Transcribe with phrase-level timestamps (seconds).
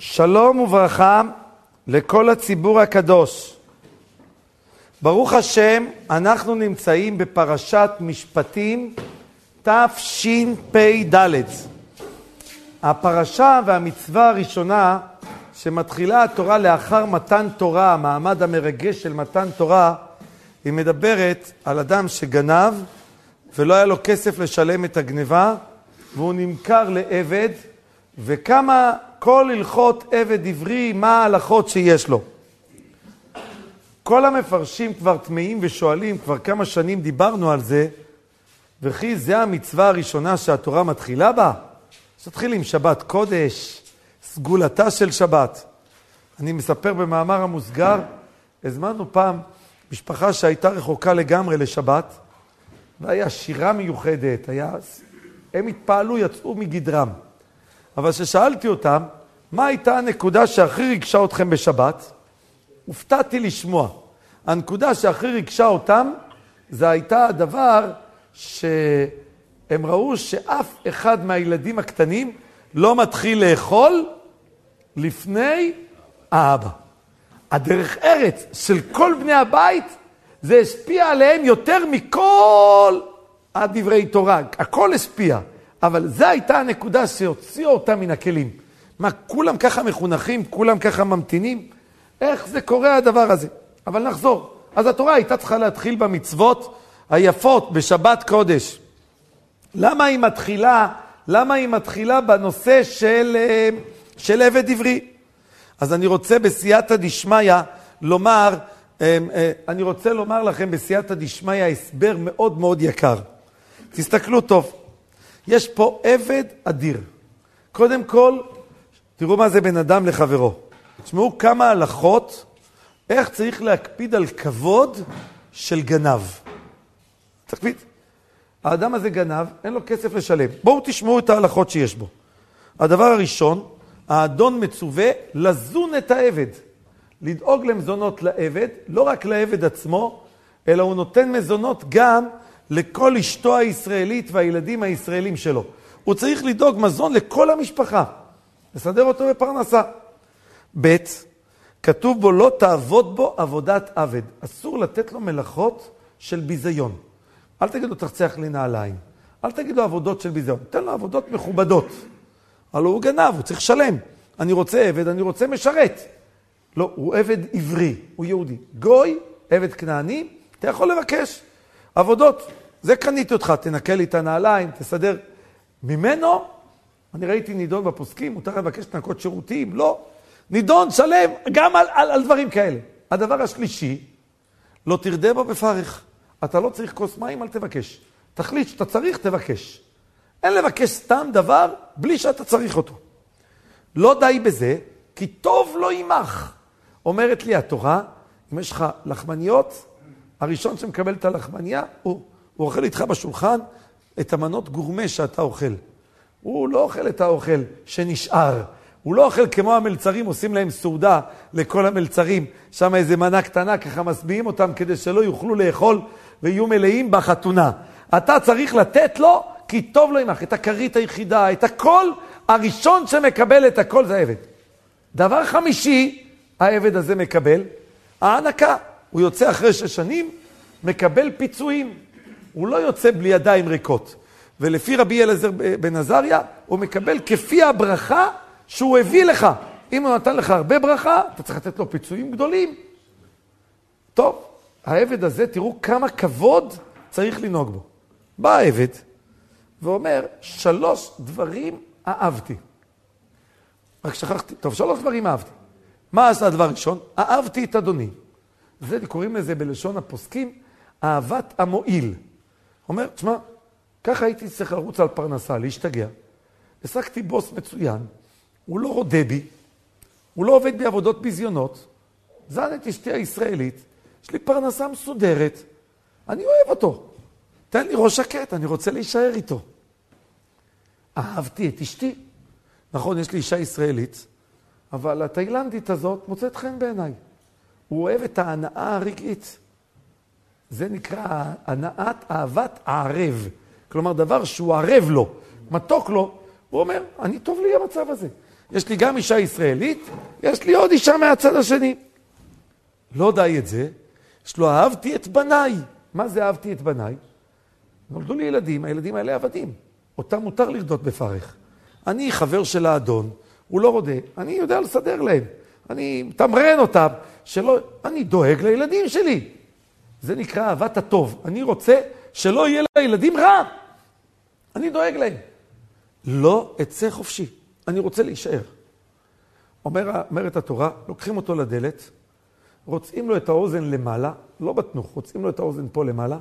[0.00, 1.22] שלום וברכה
[1.86, 3.56] לכל הציבור הקדוש.
[5.02, 8.94] ברוך השם, אנחנו נמצאים בפרשת משפטים
[9.62, 11.42] תשפ"ד.
[12.82, 14.98] הפרשה והמצווה הראשונה
[15.54, 19.94] שמתחילה התורה לאחר מתן תורה, המעמד המרגש של מתן תורה,
[20.64, 22.74] היא מדברת על אדם שגנב
[23.58, 25.54] ולא היה לו כסף לשלם את הגניבה
[26.16, 27.48] והוא נמכר לעבד
[28.18, 32.22] וכמה כל הלכות עבד עברי, מה ההלכות שיש לו.
[34.02, 37.88] כל המפרשים כבר טמאים ושואלים, כבר כמה שנים דיברנו על זה,
[38.82, 41.52] וכי זה המצווה הראשונה שהתורה מתחילה בה?
[42.18, 43.82] שתתחיל עם שבת קודש,
[44.22, 45.64] סגולתה של שבת.
[46.40, 48.00] אני מספר במאמר המוסגר,
[48.64, 49.38] הזמנו פעם
[49.92, 52.04] משפחה שהייתה רחוקה לגמרי לשבת,
[53.00, 54.72] והיה שירה מיוחדת, היה...
[55.54, 57.08] הם התפעלו, יצאו מגדרם.
[57.98, 59.02] אבל כששאלתי אותם,
[59.52, 62.12] מה הייתה הנקודה שהכי ריגשה אתכם בשבת?
[62.86, 63.88] הופתעתי לשמוע.
[64.46, 66.12] הנקודה שהכי ריגשה אותם,
[66.70, 67.92] זה הייתה הדבר
[68.32, 72.32] שהם ראו שאף אחד מהילדים הקטנים
[72.74, 74.06] לא מתחיל לאכול
[74.96, 75.72] לפני
[76.30, 76.68] האבא.
[77.50, 79.96] הדרך ארץ של כל בני הבית,
[80.42, 83.00] זה השפיע עליהם יותר מכל
[83.54, 84.40] הדברי תורה.
[84.58, 85.40] הכל השפיע.
[85.82, 88.50] אבל זו הייתה הנקודה שהוציאה אותם מן הכלים.
[88.98, 90.44] מה, כולם ככה מחונכים?
[90.44, 91.68] כולם ככה ממתינים?
[92.20, 93.48] איך זה קורה הדבר הזה?
[93.86, 94.54] אבל נחזור.
[94.76, 96.78] אז התורה הייתה צריכה להתחיל במצוות
[97.10, 98.78] היפות, בשבת קודש.
[99.74, 100.88] למה היא מתחילה,
[101.28, 103.68] למה היא מתחילה בנושא של, אה,
[104.16, 105.00] של עבד עברי?
[105.80, 107.52] אז אני רוצה בסייעתא דשמיא
[108.02, 108.54] לומר,
[109.00, 113.16] אה, אה, אני רוצה לומר לכם בסייעתא דשמיא הסבר מאוד מאוד יקר.
[113.92, 114.77] תסתכלו טוב.
[115.48, 117.00] יש פה עבד אדיר.
[117.72, 118.38] קודם כל,
[119.16, 120.54] תראו מה זה בן אדם לחברו.
[121.04, 122.44] תשמעו כמה הלכות,
[123.10, 124.98] איך צריך להקפיד על כבוד
[125.52, 126.20] של גנב.
[127.46, 127.76] תקפיד.
[128.64, 130.48] האדם הזה גנב, אין לו כסף לשלם.
[130.64, 132.08] בואו תשמעו את ההלכות שיש בו.
[132.80, 133.68] הדבר הראשון,
[134.08, 136.52] האדון מצווה לזון את העבד.
[137.22, 140.22] לדאוג למזונות לעבד, לא רק לעבד עצמו,
[140.68, 142.28] אלא הוא נותן מזונות גם
[142.70, 145.64] לכל אשתו הישראלית והילדים הישראלים שלו.
[146.04, 148.04] הוא צריך לדאוג מזון לכל המשפחה,
[148.74, 149.82] לסדר אותו בפרנסה.
[150.80, 150.96] ב',
[151.82, 154.22] כתוב בו לא תעבוד בו עבודת עבד.
[154.40, 156.96] אסור לתת לו מלאכות של ביזיון.
[157.62, 158.96] אל תגיד לו תחצח לי נעליים.
[159.44, 160.58] אל תגיד לו עבודות של ביזיון.
[160.70, 161.88] תן לו עבודות מכובדות.
[162.72, 163.96] הלוא הוא גנב, הוא צריך לשלם.
[164.40, 166.00] אני רוצה עבד, אני רוצה משרת.
[166.76, 168.56] לא, הוא עבד עברי, הוא יהודי.
[168.78, 169.18] גוי,
[169.50, 170.28] עבד כנעני,
[170.58, 171.40] אתה יכול לבקש.
[171.98, 172.50] עבודות.
[172.82, 175.16] זה קניתי אותך, תנקה לי את הנעליים, תסדר.
[175.82, 176.44] ממנו,
[177.14, 180.00] אני ראיתי נידון בפוסקים, מותר לבקש לנקות שירותים, לא.
[180.50, 182.78] נידון שלם גם על, על, על דברים כאלה.
[183.10, 184.04] הדבר השלישי,
[184.86, 186.04] לא תרדה בו בפרך.
[186.44, 188.00] אתה לא צריך כוס מים, אל תבקש.
[188.34, 189.82] תחליט שאתה צריך, תבקש.
[190.42, 192.98] אין לבקש סתם דבר בלי שאתה צריך אותו.
[193.96, 194.78] לא די בזה,
[195.16, 196.52] כי טוב לא יימך.
[197.06, 198.02] אומרת לי התורה,
[198.52, 199.84] אם יש לך לחמניות,
[200.40, 202.20] הראשון שמקבל את הלחמניה הוא,
[202.56, 203.58] הוא אוכל איתך בשולחן
[204.20, 205.72] את המנות גורמה שאתה אוכל.
[206.42, 208.62] הוא לא אוכל את האוכל שנשאר.
[209.02, 211.20] הוא לא אוכל כמו המלצרים, עושים להם סעודה
[211.54, 212.46] לכל המלצרים.
[212.72, 216.00] שם איזה מנה קטנה, ככה משביעים אותם כדי שלא יוכלו לאכול
[216.42, 217.70] ויהיו מלאים בחתונה.
[218.16, 222.06] אתה צריך לתת לו, כי טוב לו עמך, את הכרית היחידה, את הכל,
[222.48, 224.34] הראשון שמקבל את הכל זה העבד.
[225.14, 226.24] דבר חמישי,
[226.60, 227.62] העבד הזה מקבל,
[228.20, 228.76] ההנקה.
[229.10, 230.30] הוא יוצא אחרי שש שנים,
[230.84, 231.94] מקבל פיצויים.
[232.52, 234.14] הוא לא יוצא בלי ידיים ריקות.
[234.60, 238.30] ולפי רבי אלעזר בן עזריה, הוא מקבל כפי הברכה
[238.66, 239.46] שהוא הביא לך.
[239.92, 242.74] אם הוא נתן לך הרבה ברכה, אתה צריך לתת לו פיצויים גדולים.
[244.14, 244.44] טוב,
[244.84, 246.74] העבד הזה, תראו כמה כבוד
[247.10, 247.82] צריך לנהוג בו.
[248.38, 248.88] בא העבד
[249.82, 252.54] ואומר, שלוש דברים אהבתי.
[254.04, 255.50] רק שכחתי, טוב, שלוש דברים אהבתי.
[256.12, 256.98] מה עשה הדבר ראשון?
[257.18, 258.08] אהבתי את אדוני.
[258.80, 260.58] זה, קוראים לזה בלשון הפוסקים,
[261.04, 262.14] אהבת המועיל.
[262.88, 263.36] אומר, תשמע,
[264.04, 266.06] ככה הייתי צריך לרוץ על פרנסה, להשתגע.
[266.82, 268.06] העסקתי בוס מצוין,
[268.66, 269.46] הוא לא רודה בי,
[270.34, 271.86] הוא לא עובד בעבודות ביזיונות,
[272.48, 273.74] זן את אשתי הישראלית,
[274.24, 275.58] יש לי פרנסה מסודרת,
[276.28, 277.04] אני אוהב אותו.
[277.70, 279.60] תן לי ראש שקט, אני רוצה להישאר איתו.
[281.18, 282.14] אהבתי את אשתי.
[282.92, 284.26] נכון, יש לי אישה ישראלית,
[284.92, 287.12] אבל התאילנדית הזאת מוצאת חן בעיניי.
[287.88, 289.58] הוא אוהב את ההנאה הרגעית.
[290.70, 293.48] זה נקרא הנאת אהבת הערב.
[293.88, 295.28] כלומר, דבר שהוא ערב לו,
[295.70, 296.38] מתוק לו,
[296.70, 298.28] הוא אומר, אני טוב לי המצב הזה.
[298.72, 300.06] יש לי גם אישה ישראלית,
[300.42, 301.94] יש לי עוד אישה מהצד השני.
[303.16, 303.88] לא די את זה,
[304.46, 305.74] יש לו אהבתי את בניי.
[306.14, 307.16] מה זה אהבתי את בניי?
[308.10, 309.72] נולדו לי ילדים, הילדים האלה עבדים.
[310.18, 311.54] אותם מותר לרדות בפרך.
[312.06, 313.30] אני חבר של האדון,
[313.68, 315.44] הוא לא רודה, אני יודע לסדר להם.
[315.90, 317.06] אני מתמרן אותם,
[317.48, 317.78] שלא...
[318.04, 319.48] אני דואג לילדים שלי.
[320.22, 321.42] זה נקרא אהבת הטוב.
[321.44, 322.00] אני רוצה
[322.32, 323.62] שלא יהיה לילדים רע.
[324.76, 325.34] אני דואג להם.
[326.24, 327.46] לא אצא חופשי,
[327.88, 328.60] אני רוצה להישאר.
[329.84, 332.10] אומר, אומרת התורה, לוקחים אותו לדלת,
[332.86, 336.38] רוצים לו את האוזן למעלה, לא בתנוך, רוצים לו את האוזן פה למעלה.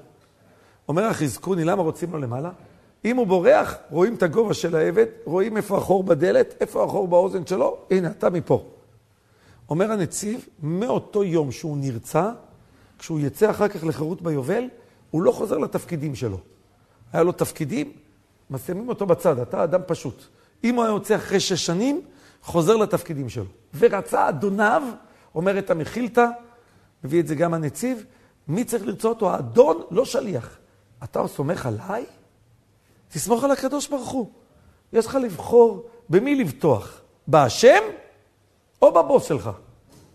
[0.88, 2.52] אומר החזקוני, למה רוצים לו למעלה?
[3.06, 7.46] אם הוא בורח, רואים את הגובה של העבד, רואים איפה החור בדלת, איפה החור באוזן
[7.46, 8.77] שלו, הנה, אתה מפה.
[9.70, 12.32] אומר הנציב, מאותו יום שהוא נרצע,
[13.00, 14.64] כשהוא יצא אחר כך לחירות ביובל,
[15.12, 16.40] הוא לא חוזר לתפקידים שלו.
[17.14, 17.92] היה לו תפקידים,
[18.50, 20.24] מסיימים אותו בצד, אתה אדם פשוט.
[20.64, 22.02] אם הוא היה יוצא אחרי שש שנים,
[22.42, 23.46] חוזר לתפקידים שלו.
[23.80, 24.84] ורצה אדוניו,
[25.36, 26.26] אומרת המחילתא,
[27.04, 28.06] מביא את זה גם הנציב,
[28.48, 29.32] מי צריך לרצות אותו?
[29.32, 30.58] האדון, לא שליח.
[31.04, 32.06] אתה סומך עליי?
[33.10, 34.30] תסמוך על הקדוש ברוך הוא.
[34.94, 37.84] יש לך לבחור במי לבטוח, בהשם
[38.82, 39.50] או בבוס שלך.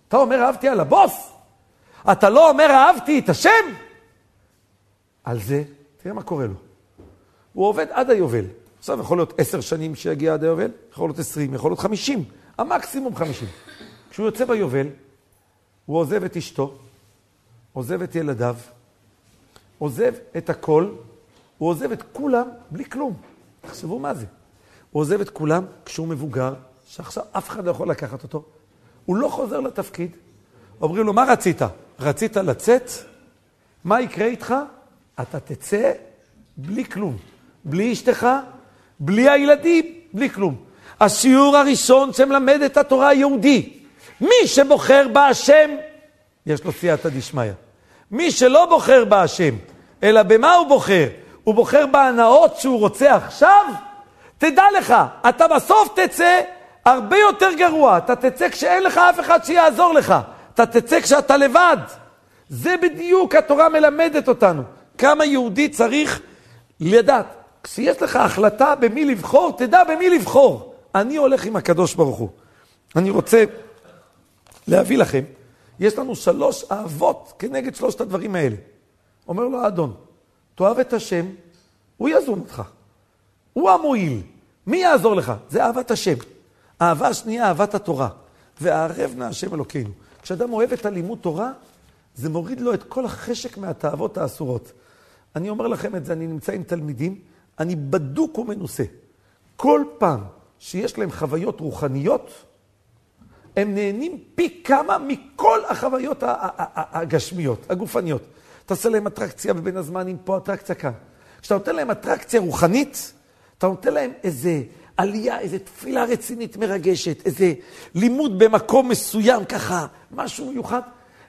[0.08, 1.32] אתה אומר אהבתי על הבוס,
[2.12, 3.50] אתה לא אומר אהבתי את השם.
[5.24, 5.62] על זה,
[5.96, 6.54] תראה מה קורה לו.
[7.52, 8.44] הוא עובד עד היובל.
[8.78, 12.24] עכשיו יכול להיות עשר שנים שיגיע עד היובל, יכול להיות עשרים, יכול להיות חמישים,
[12.58, 13.48] המקסימום חמישים.
[14.10, 14.86] כשהוא יוצא ביובל,
[15.86, 16.74] הוא עוזב את אשתו,
[17.72, 18.56] עוזב את ילדיו,
[19.78, 20.88] עוזב את הכל,
[21.58, 23.16] הוא עוזב את כולם בלי כלום.
[23.60, 24.26] תחשבו מה זה.
[24.90, 26.54] הוא עוזב את כולם כשהוא מבוגר,
[26.96, 28.42] שעכשיו אף אחד לא יכול לקחת אותו.
[29.04, 30.16] הוא לא חוזר לתפקיד.
[30.80, 31.62] אומרים לו, מה רצית?
[32.00, 32.90] רצית לצאת?
[33.84, 34.54] מה יקרה איתך?
[35.20, 35.92] אתה תצא
[36.56, 37.16] בלי כלום.
[37.64, 38.26] בלי אשתך,
[39.00, 40.56] בלי הילדים, בלי כלום.
[41.00, 43.72] השיעור הראשון שמלמד את התורה היהודי,
[44.20, 45.70] מי שבוחר בהשם,
[46.46, 47.52] יש לו סייעתא דשמיא.
[48.10, 49.54] מי שלא בוחר בהשם,
[50.02, 51.08] אלא במה הוא בוחר?
[51.44, 53.64] הוא בוחר בהנאות שהוא רוצה עכשיו?
[54.38, 54.94] תדע לך,
[55.28, 56.40] אתה בסוף תצא
[56.84, 57.98] הרבה יותר גרוע.
[57.98, 60.14] אתה תצא כשאין לך אף אחד שיעזור לך.
[60.54, 61.76] אתה תצא כשאתה לבד.
[62.48, 64.62] זה בדיוק התורה מלמדת אותנו.
[64.98, 66.20] כמה יהודי צריך
[66.80, 67.26] לדעת.
[67.62, 70.74] כשיש לך החלטה במי לבחור, תדע במי לבחור.
[70.94, 72.28] אני הולך עם הקדוש ברוך הוא.
[72.96, 73.44] אני רוצה
[74.68, 75.24] להביא לכם,
[75.80, 78.56] יש לנו שלוש אהבות כנגד שלושת הדברים האלה.
[79.28, 79.94] אומר לו האדון,
[80.54, 81.26] תאהב את השם,
[81.96, 82.62] הוא יזון אותך.
[83.52, 84.20] הוא המועיל.
[84.66, 85.32] מי יעזור לך?
[85.48, 86.14] זה אהבת השם.
[86.82, 88.08] אהבה השנייה, אהבת התורה.
[88.60, 89.90] וערב נא השם אלוקינו.
[90.22, 91.50] כשאדם אוהב את הלימוד תורה,
[92.14, 94.72] זה מוריד לו את כל החשק מהתאוות האסורות.
[95.36, 97.18] אני אומר לכם את זה, אני נמצא עם תלמידים,
[97.58, 98.84] אני בדוק ומנוסה.
[99.56, 100.20] כל פעם
[100.58, 102.30] שיש להם חוויות רוחניות,
[103.56, 108.22] הם נהנים פי כמה מכל החוויות הגשמיות, הגופניות.
[108.66, 110.92] אתה עושה להם אטרקציה בבין הזמנים, פה אטרקציה כאן.
[111.40, 113.12] כשאתה נותן להם אטרקציה רוחנית,
[113.58, 114.62] אתה נותן להם איזה
[114.96, 117.52] עלייה, איזה תפילה רצינית מרגשת, איזה
[117.94, 120.80] לימוד במקום מסוים ככה, משהו מיוחד.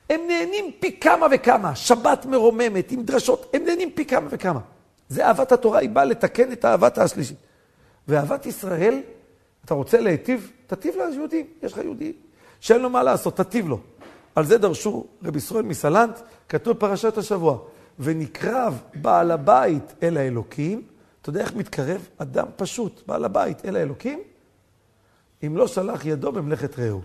[0.10, 4.60] הם נהנים פי כמה וכמה, שבת מרוממת, עם דרשות, הם נהנים פי כמה וכמה.
[5.10, 7.38] זה אהבת התורה, היא באה לתקן את אהבת השלישית.
[8.07, 9.01] ואהבת ישראל,
[9.66, 11.45] אתה רוצה להיטיב, תטיב ליהודים.
[11.63, 12.13] יש לך יהודי
[12.59, 13.80] שאין לו מה לעשות, תטיב לו.
[14.35, 17.57] על זה דרשו רבי ישראל מסלנט, כתוב פרשת השבוע,
[17.99, 20.81] ונקרב בעל הבית אל האלוקים,
[21.23, 24.19] אתה יודע איך מתקרב אדם פשוט, בעל הבית אל האלוקים?
[25.45, 27.01] אם לא שלח ידו במלאכת רעהו.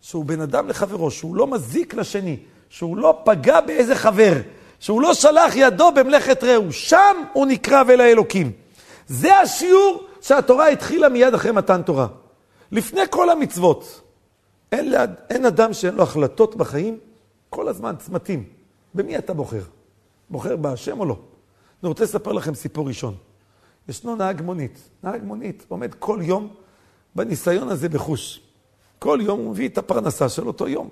[0.00, 2.36] שהוא בן אדם לחברו, שהוא לא מזיק לשני,
[2.68, 4.32] שהוא לא פגע באיזה חבר,
[4.78, 8.52] שהוא לא שלח ידו במלאכת רעהו, שם הוא נקרב אל האלוקים.
[9.06, 12.06] זה השיעור שהתורה התחילה מיד אחרי מתן תורה.
[12.72, 14.00] לפני כל המצוות.
[14.72, 16.98] אין, ליד, אין אדם שאין לו החלטות בחיים,
[17.50, 18.44] כל הזמן צמתים.
[18.94, 19.62] במי אתה בוחר?
[20.30, 21.16] בוחר בהשם או לא?
[21.82, 23.14] אני רוצה לספר לכם סיפור ראשון.
[23.88, 24.88] ישנו נהג מונית.
[25.02, 26.54] נהג מונית עומד כל יום
[27.14, 28.40] בניסיון הזה בחוש.
[28.98, 30.88] כל יום הוא מביא את הפרנסה של אותו יום.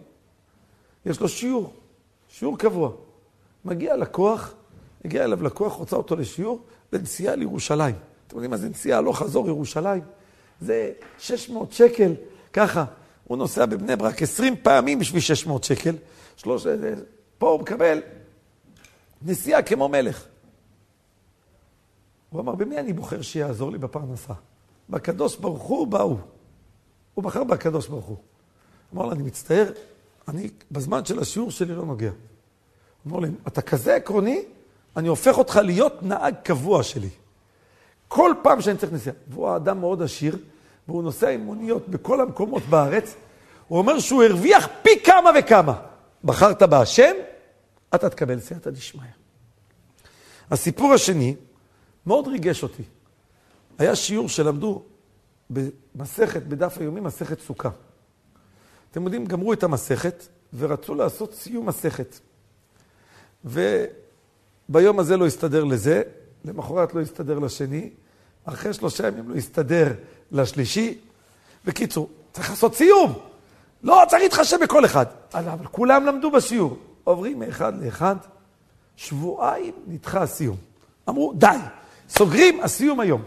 [1.07, 1.73] יש לו שיעור,
[2.29, 2.91] שיעור קבוע.
[3.65, 4.55] מגיע לקוח,
[5.05, 6.61] הגיע אליו לקוח, רוצה אותו לשיעור,
[6.93, 7.95] בנסיעה לירושלים.
[8.27, 10.03] אתם יודעים מה זה נסיעה הלוך חזור ירושלים?
[10.61, 12.15] זה 600 שקל,
[12.53, 12.85] ככה.
[13.25, 15.97] הוא נוסע בבני ברק 20 פעמים בשביל 600 שקל.
[16.37, 16.67] שלוש...
[17.39, 18.03] פה הוא מקבל
[19.23, 20.25] נסיעה כמו מלך.
[22.31, 24.33] הוא אמר, במי אני בוחר שיעזור לי בפרנסה?
[24.91, 26.17] בקדוש ברוך הוא באו.
[27.15, 28.17] הוא בחר בקדוש ברוך הוא.
[28.95, 29.71] אמר לו, אני מצטער,
[30.29, 32.11] אני בזמן של השיעור שלי לא נוגע.
[33.07, 34.43] אמר לי, אתה כזה עקרוני,
[34.97, 37.09] אני הופך אותך להיות נהג קבוע שלי.
[38.09, 39.17] כל פעם שאני צריך נסיעה.
[39.29, 40.39] והוא האדם מאוד עשיר,
[40.89, 43.15] והוא נוסע עם מוניות בכל המקומות בארץ,
[43.69, 45.75] הוא אומר שהוא הרוויח פי כמה וכמה.
[46.25, 47.13] בחרת בהשם,
[47.95, 49.05] אתה תקבל סייעתא דשמיא.
[50.51, 51.35] הסיפור השני
[52.07, 52.83] מאוד ריגש אותי.
[53.79, 54.83] היה שיעור שלמדו
[55.51, 57.71] במסכת, בדף היומי, מסכת סוכה.
[58.91, 62.19] אתם יודעים, גמרו את המסכת ורצו לעשות סיום מסכת.
[63.45, 66.03] וביום הזה לא הסתדר לזה,
[66.45, 67.91] למחרת לא הסתדר לשני,
[68.45, 69.93] אחרי שלושה ימים לא הסתדר
[70.33, 70.99] לשלישי.
[71.65, 73.13] בקיצור, צריך לעשות סיום.
[73.83, 75.07] לא צריך להתחשב בכל אחד.
[75.33, 76.77] אבל כולם למדו בשיעור.
[77.05, 78.17] עוברים מאחד לאחד,
[78.97, 80.57] שבועיים נדחה הסיום.
[81.09, 81.47] אמרו, די,
[82.09, 83.23] סוגרים, הסיום היום.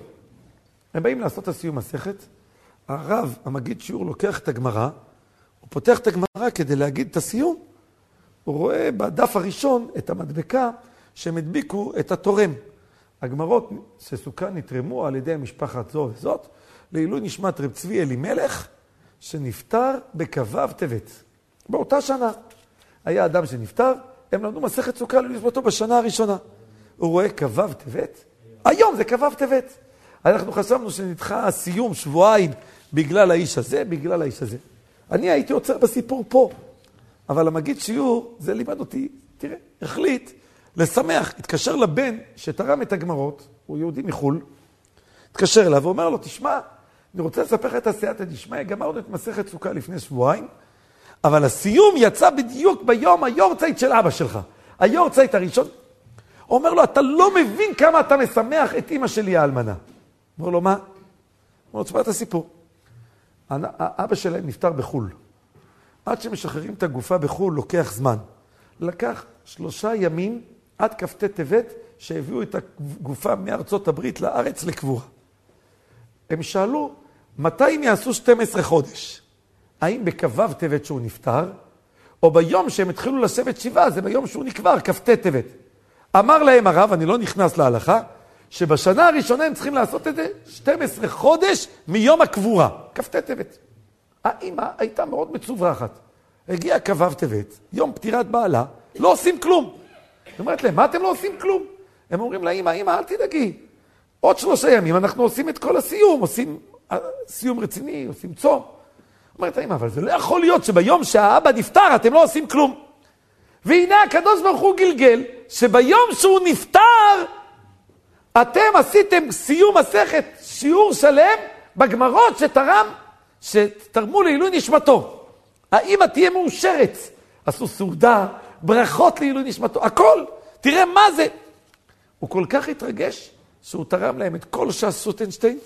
[0.93, 2.15] הם באים לעשות את הסיום מסכת,
[2.87, 4.89] הרב, המגיד שיעור, לוקח את הגמרא,
[5.59, 7.55] הוא פותח את הגמרא כדי להגיד את הסיום.
[8.43, 10.69] הוא רואה בדף הראשון את המדבקה
[11.15, 12.53] שהם הדביקו את התורם.
[13.21, 13.69] הגמרות
[13.99, 16.47] שסוכה נתרמו על ידי משפחת זו וזאת,
[16.91, 18.67] לעילוי נשמת רב צבי אלימלך,
[19.19, 21.11] שנפטר בכ"ו טבת.
[21.69, 22.31] באותה שנה.
[23.05, 23.93] היה אדם שנפטר,
[24.31, 26.37] הם למדו מסכת סוכה נשמתו בשנה הראשונה.
[26.97, 28.25] הוא רואה כ"ו טבת,
[28.65, 29.73] היום זה כ"ו טבת.
[30.25, 32.51] אנחנו חשבנו שנדחה הסיום שבועיים
[32.93, 34.57] בגלל האיש הזה, בגלל האיש הזה.
[35.11, 36.49] אני הייתי עוצר בסיפור פה,
[37.29, 40.31] אבל המגיד שיעור, זה לימד אותי, תראה, החליט
[40.77, 44.41] לשמח, התקשר לבן שתרם את הגמרות, הוא יהודי מחו"ל,
[45.31, 46.59] התקשר אליו ואומר לו, תשמע,
[47.13, 50.47] אני רוצה לספר לך את הסייעתא דשמיא, גמרנו את מסכת סוכה לפני שבועיים,
[51.23, 54.39] אבל הסיום יצא בדיוק ביום היורצייט של אבא שלך.
[54.79, 55.67] היורצייט הראשון.
[56.49, 59.75] אומר לו, אתה לא מבין כמה אתה משמח את אימא שלי האלמנה.
[60.39, 60.73] אומר לו, מה?
[60.73, 60.83] אומר
[61.73, 62.49] לו, תשמע את הסיפור.
[63.71, 65.09] אבא שלהם נפטר בחו"ל.
[66.05, 68.15] עד שמשחררים את הגופה בחו"ל לוקח זמן.
[68.79, 70.41] לקח שלושה ימים
[70.77, 75.03] עד כ"ט טבת שהביאו את הגופה מארצות הברית לארץ לקבורה.
[76.29, 76.93] הם שאלו,
[77.37, 79.21] מתי הם יעשו 12 חודש?
[79.81, 81.51] האם בכ"ו טבת שהוא נפטר,
[82.23, 85.45] או ביום שהם התחילו לשבת שבעה, זה ביום שהוא נקבר, כ"ט טבת.
[86.15, 87.99] אמר להם הרב, אני לא נכנס להלכה,
[88.49, 93.57] שבשנה הראשונה הם צריכים לעשות את זה 12 חודש מיום הקבורה, כ"ט טבת.
[94.23, 95.99] האימא הייתה מאוד מצוברחת.
[96.49, 98.63] הגיע כ"ו טבת, יום פטירת בעלה,
[98.99, 99.73] לא עושים כלום.
[100.25, 101.63] היא אומרת להם, מה אתם לא עושים כלום?
[102.11, 103.53] הם אומרים לאמא, אמא, אל תדאגי.
[104.19, 106.59] עוד שלושה ימים אנחנו עושים את כל הסיום, עושים
[106.91, 106.97] אה,
[107.27, 108.61] סיום רציני, עושים צום.
[109.37, 112.88] אומרת האמא, אבל זה לא יכול להיות שביום שהאבא נפטר אתם לא עושים כלום.
[113.65, 117.25] והנה הקדוש ברוך הוא גלגל, שביום שהוא נפטר,
[118.41, 121.37] אתם עשיתם סיום מסכת, שיעור שלם
[121.77, 122.87] בגמרות שתרם,
[123.41, 125.25] שתרמו לעילוי נשמתו.
[125.71, 126.97] האמא תהיה מאושרת.
[127.45, 128.27] עשו סעודה,
[128.61, 130.23] ברכות לעילוי נשמתו, הכל.
[130.61, 131.27] תראה מה זה.
[132.19, 135.59] הוא כל כך התרגש, שהוא תרם להם את כל ש"ס סוטנשטיין,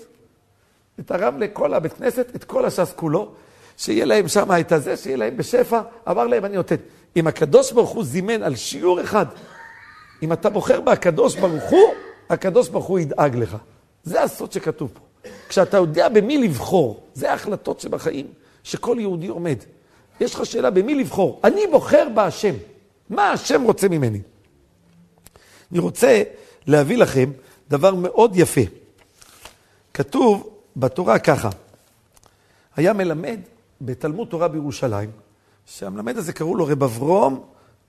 [0.98, 3.32] ותרם לכל הבית כנסת את כל הש"ס כולו,
[3.76, 6.76] שיהיה להם שם את הזה, שיהיה להם בשפע, אמר להם אני נותן.
[7.16, 9.26] אם הקדוש ברוך הוא זימן על שיעור אחד,
[10.22, 11.94] אם אתה בוחר בהקדוש ברוך הוא,
[12.30, 13.56] הקדוש ברוך הוא ידאג לך.
[14.04, 15.28] זה הסוד שכתוב פה.
[15.48, 18.26] כשאתה יודע במי לבחור, זה ההחלטות שבחיים,
[18.64, 19.56] שכל יהודי עומד.
[20.20, 21.40] יש לך שאלה במי לבחור.
[21.44, 22.54] אני בוחר בהשם.
[23.10, 24.20] מה השם רוצה ממני?
[25.72, 26.22] אני רוצה
[26.66, 27.30] להביא לכם
[27.68, 28.60] דבר מאוד יפה.
[29.94, 31.48] כתוב בתורה ככה,
[32.76, 33.40] היה מלמד
[33.80, 35.10] בתלמוד תורה בירושלים,
[35.66, 37.44] שהמלמד הזה קראו לו רב אברום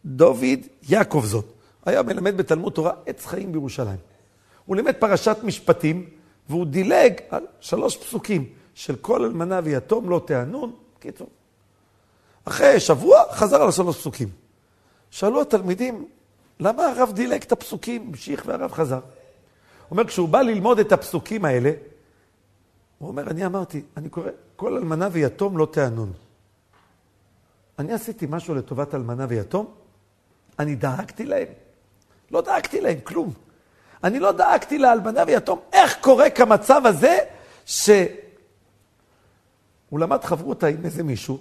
[0.05, 1.43] דוד יעקובזון.
[1.85, 3.97] היה מלמד בתלמוד תורה עץ חיים בירושלים.
[4.65, 6.09] הוא לימד פרשת משפטים,
[6.49, 10.71] והוא דילג על שלוש פסוקים של כל אלמנה ויתום לא תענון.
[10.99, 11.27] קיצור.
[12.45, 14.29] אחרי שבוע חזר על השלוש פסוקים.
[15.11, 16.05] שאלו התלמידים,
[16.59, 18.95] למה הרב דילג את הפסוקים, המשיך והרב חזר?
[18.95, 19.01] הוא
[19.91, 21.71] אומר, כשהוא בא ללמוד את הפסוקים האלה,
[22.97, 26.13] הוא אומר, אני אמרתי, אני קורא, כל אלמנה ויתום לא תענון.
[27.79, 29.73] אני עשיתי משהו לטובת אלמנה ויתום?
[30.59, 31.47] אני דאגתי להם?
[32.31, 33.33] לא דאגתי להם כלום.
[34.03, 35.59] אני לא דאגתי לאלמנה ויתום.
[35.73, 37.17] איך קורה כמצב הזה
[37.65, 38.09] שהוא
[39.91, 41.39] למד חברותה עם איזה מישהו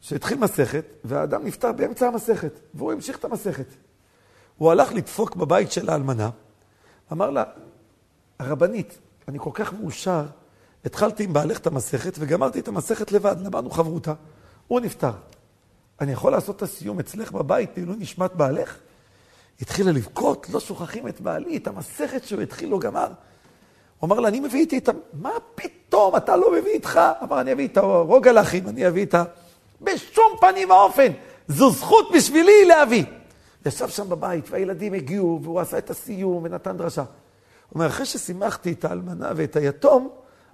[0.00, 3.66] שהתחיל מסכת, והאדם נפטר באמצע המסכת, והוא המשיך את המסכת.
[4.56, 6.30] הוא הלך לדפוק בבית של האלמנה,
[7.12, 7.44] אמר לה,
[8.38, 10.26] הרבנית, אני כל כך מאושר,
[10.84, 14.14] התחלתי עם בעלך את המסכת וגמרתי את המסכת לבד, למדנו חברותה.
[14.68, 15.12] הוא נפטר.
[16.00, 18.76] אני יכול לעשות את הסיום אצלך בבית, כאילו נשמת בעלך?
[19.60, 23.08] התחילה לבכות, לא שוכחים את בעלי, את המסכת שהוא התחיל, לא גמר.
[23.98, 24.92] הוא אמר לה, אני מביא איתי את ה...
[25.12, 27.00] מה פתאום, אתה לא מביא איתך?
[27.22, 29.24] אמר, אני אביא את הרוגלחים, אני אביא את ה...
[29.80, 31.12] בשום פנים ואופן.
[31.48, 33.04] זו זכות בשבילי להביא.
[33.66, 37.02] ישב שם בבית, והילדים הגיעו, והוא עשה את הסיום ונתן דרשה.
[37.02, 37.08] הוא
[37.74, 40.08] אומר, אחרי ששימחתי את האלמנה ואת היתום,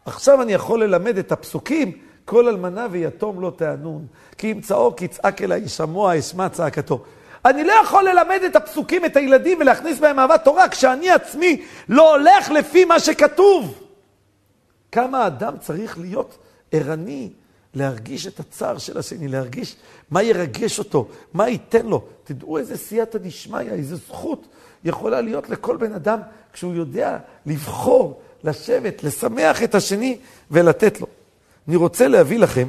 [0.05, 4.07] עכשיו אני יכול ללמד את הפסוקים, כל אלמנה ויתום לא תענון,
[4.38, 7.04] כי אם צעוק יצעק אליי, שמוע אשמע צעקתו.
[7.45, 12.16] אני לא יכול ללמד את הפסוקים, את הילדים, ולהכניס בהם אהבת תורה, כשאני עצמי לא
[12.16, 13.78] הולך לפי מה שכתוב.
[14.93, 16.38] כמה אדם צריך להיות
[16.73, 17.31] ערני,
[17.75, 19.76] להרגיש את הצער של השני, להרגיש
[20.11, 22.04] מה ירגש אותו, מה ייתן לו.
[22.25, 24.47] תדעו איזה סייעתא דשמיא, איזו זכות
[24.85, 26.21] יכולה להיות לכל בן אדם
[26.52, 30.19] כשהוא יודע לבחור, לשבת, לשמח את השני
[30.50, 31.07] ולתת לו.
[31.68, 32.68] אני רוצה להביא לכם,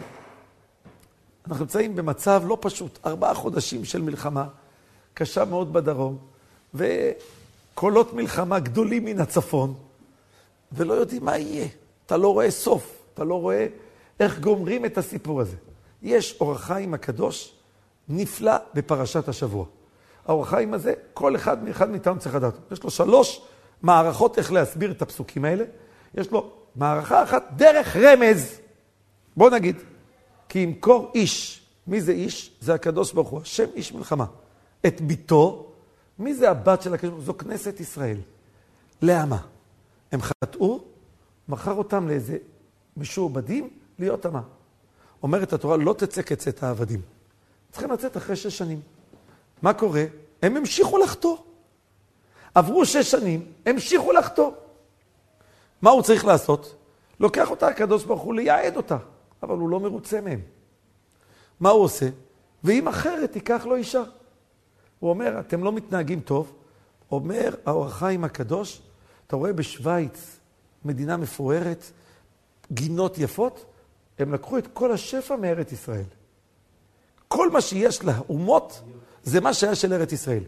[1.48, 4.48] אנחנו נמצאים במצב לא פשוט, ארבעה חודשים של מלחמה,
[5.14, 6.18] קשה מאוד בדרום,
[6.74, 9.74] וקולות מלחמה גדולים מן הצפון,
[10.72, 11.68] ולא יודעים מה יהיה.
[12.06, 13.68] אתה לא רואה סוף, אתה לא רואה
[14.20, 15.56] איך גומרים את הסיפור הזה.
[16.02, 17.54] יש אור החיים הקדוש
[18.10, 19.66] נפלא בפרשת השבוע.
[20.26, 22.54] האור החיים הזה, כל אחד מאחד מאיתנו צריך לדעת.
[22.72, 23.42] יש לו שלוש
[23.82, 25.64] מערכות איך להסביר את הפסוקים האלה.
[26.14, 28.60] יש לו מערכה אחת דרך רמז.
[29.38, 29.76] בוא נגיד,
[30.50, 31.62] כי ימכור איש.
[31.88, 32.52] מי זה איש?
[32.62, 34.26] זה הקדוש ברוך הוא, השם איש מלחמה.
[34.88, 35.72] את ביתו,
[36.20, 37.26] מי זה הבת של הקדוש ברוך הוא?
[37.26, 38.18] זו כנסת ישראל.
[39.02, 39.38] למה?
[40.12, 40.84] הם חטאו,
[41.48, 42.38] מכר אותם לאיזה
[42.98, 44.42] משועבדים להיות עמה.
[45.24, 47.02] אומרת התורה, לא תצא כצאת העבדים.
[47.72, 48.82] צריכים לצאת אחרי שש שנים.
[49.62, 50.04] מה קורה?
[50.42, 51.38] הם המשיכו לחטוא.
[52.56, 54.52] עברו שש שנים, המשיכו לחטוא.
[55.82, 56.76] מה הוא צריך לעשות?
[57.20, 58.98] לוקח אותה הקדוש ברוך הוא לייעד אותה,
[59.50, 60.40] אבל הוא לא מרוצה מהם.
[61.60, 62.10] מה הוא עושה?
[62.64, 64.04] ואם אחרת תיקח לו אישה.
[65.00, 66.54] הוא אומר, אתם לא מתנהגים טוב.
[67.12, 68.82] אומר האור החיים הקדוש,
[69.28, 70.38] אתה רואה בשוויץ,
[70.86, 71.92] מדינה מפוארת,
[72.72, 73.66] גינות יפות,
[74.20, 76.04] הם לקחו את כל השפע מארץ ישראל.
[77.28, 78.82] כל מה שיש לאומות,
[79.24, 80.44] זה מה שהיה של ארץ ישראל.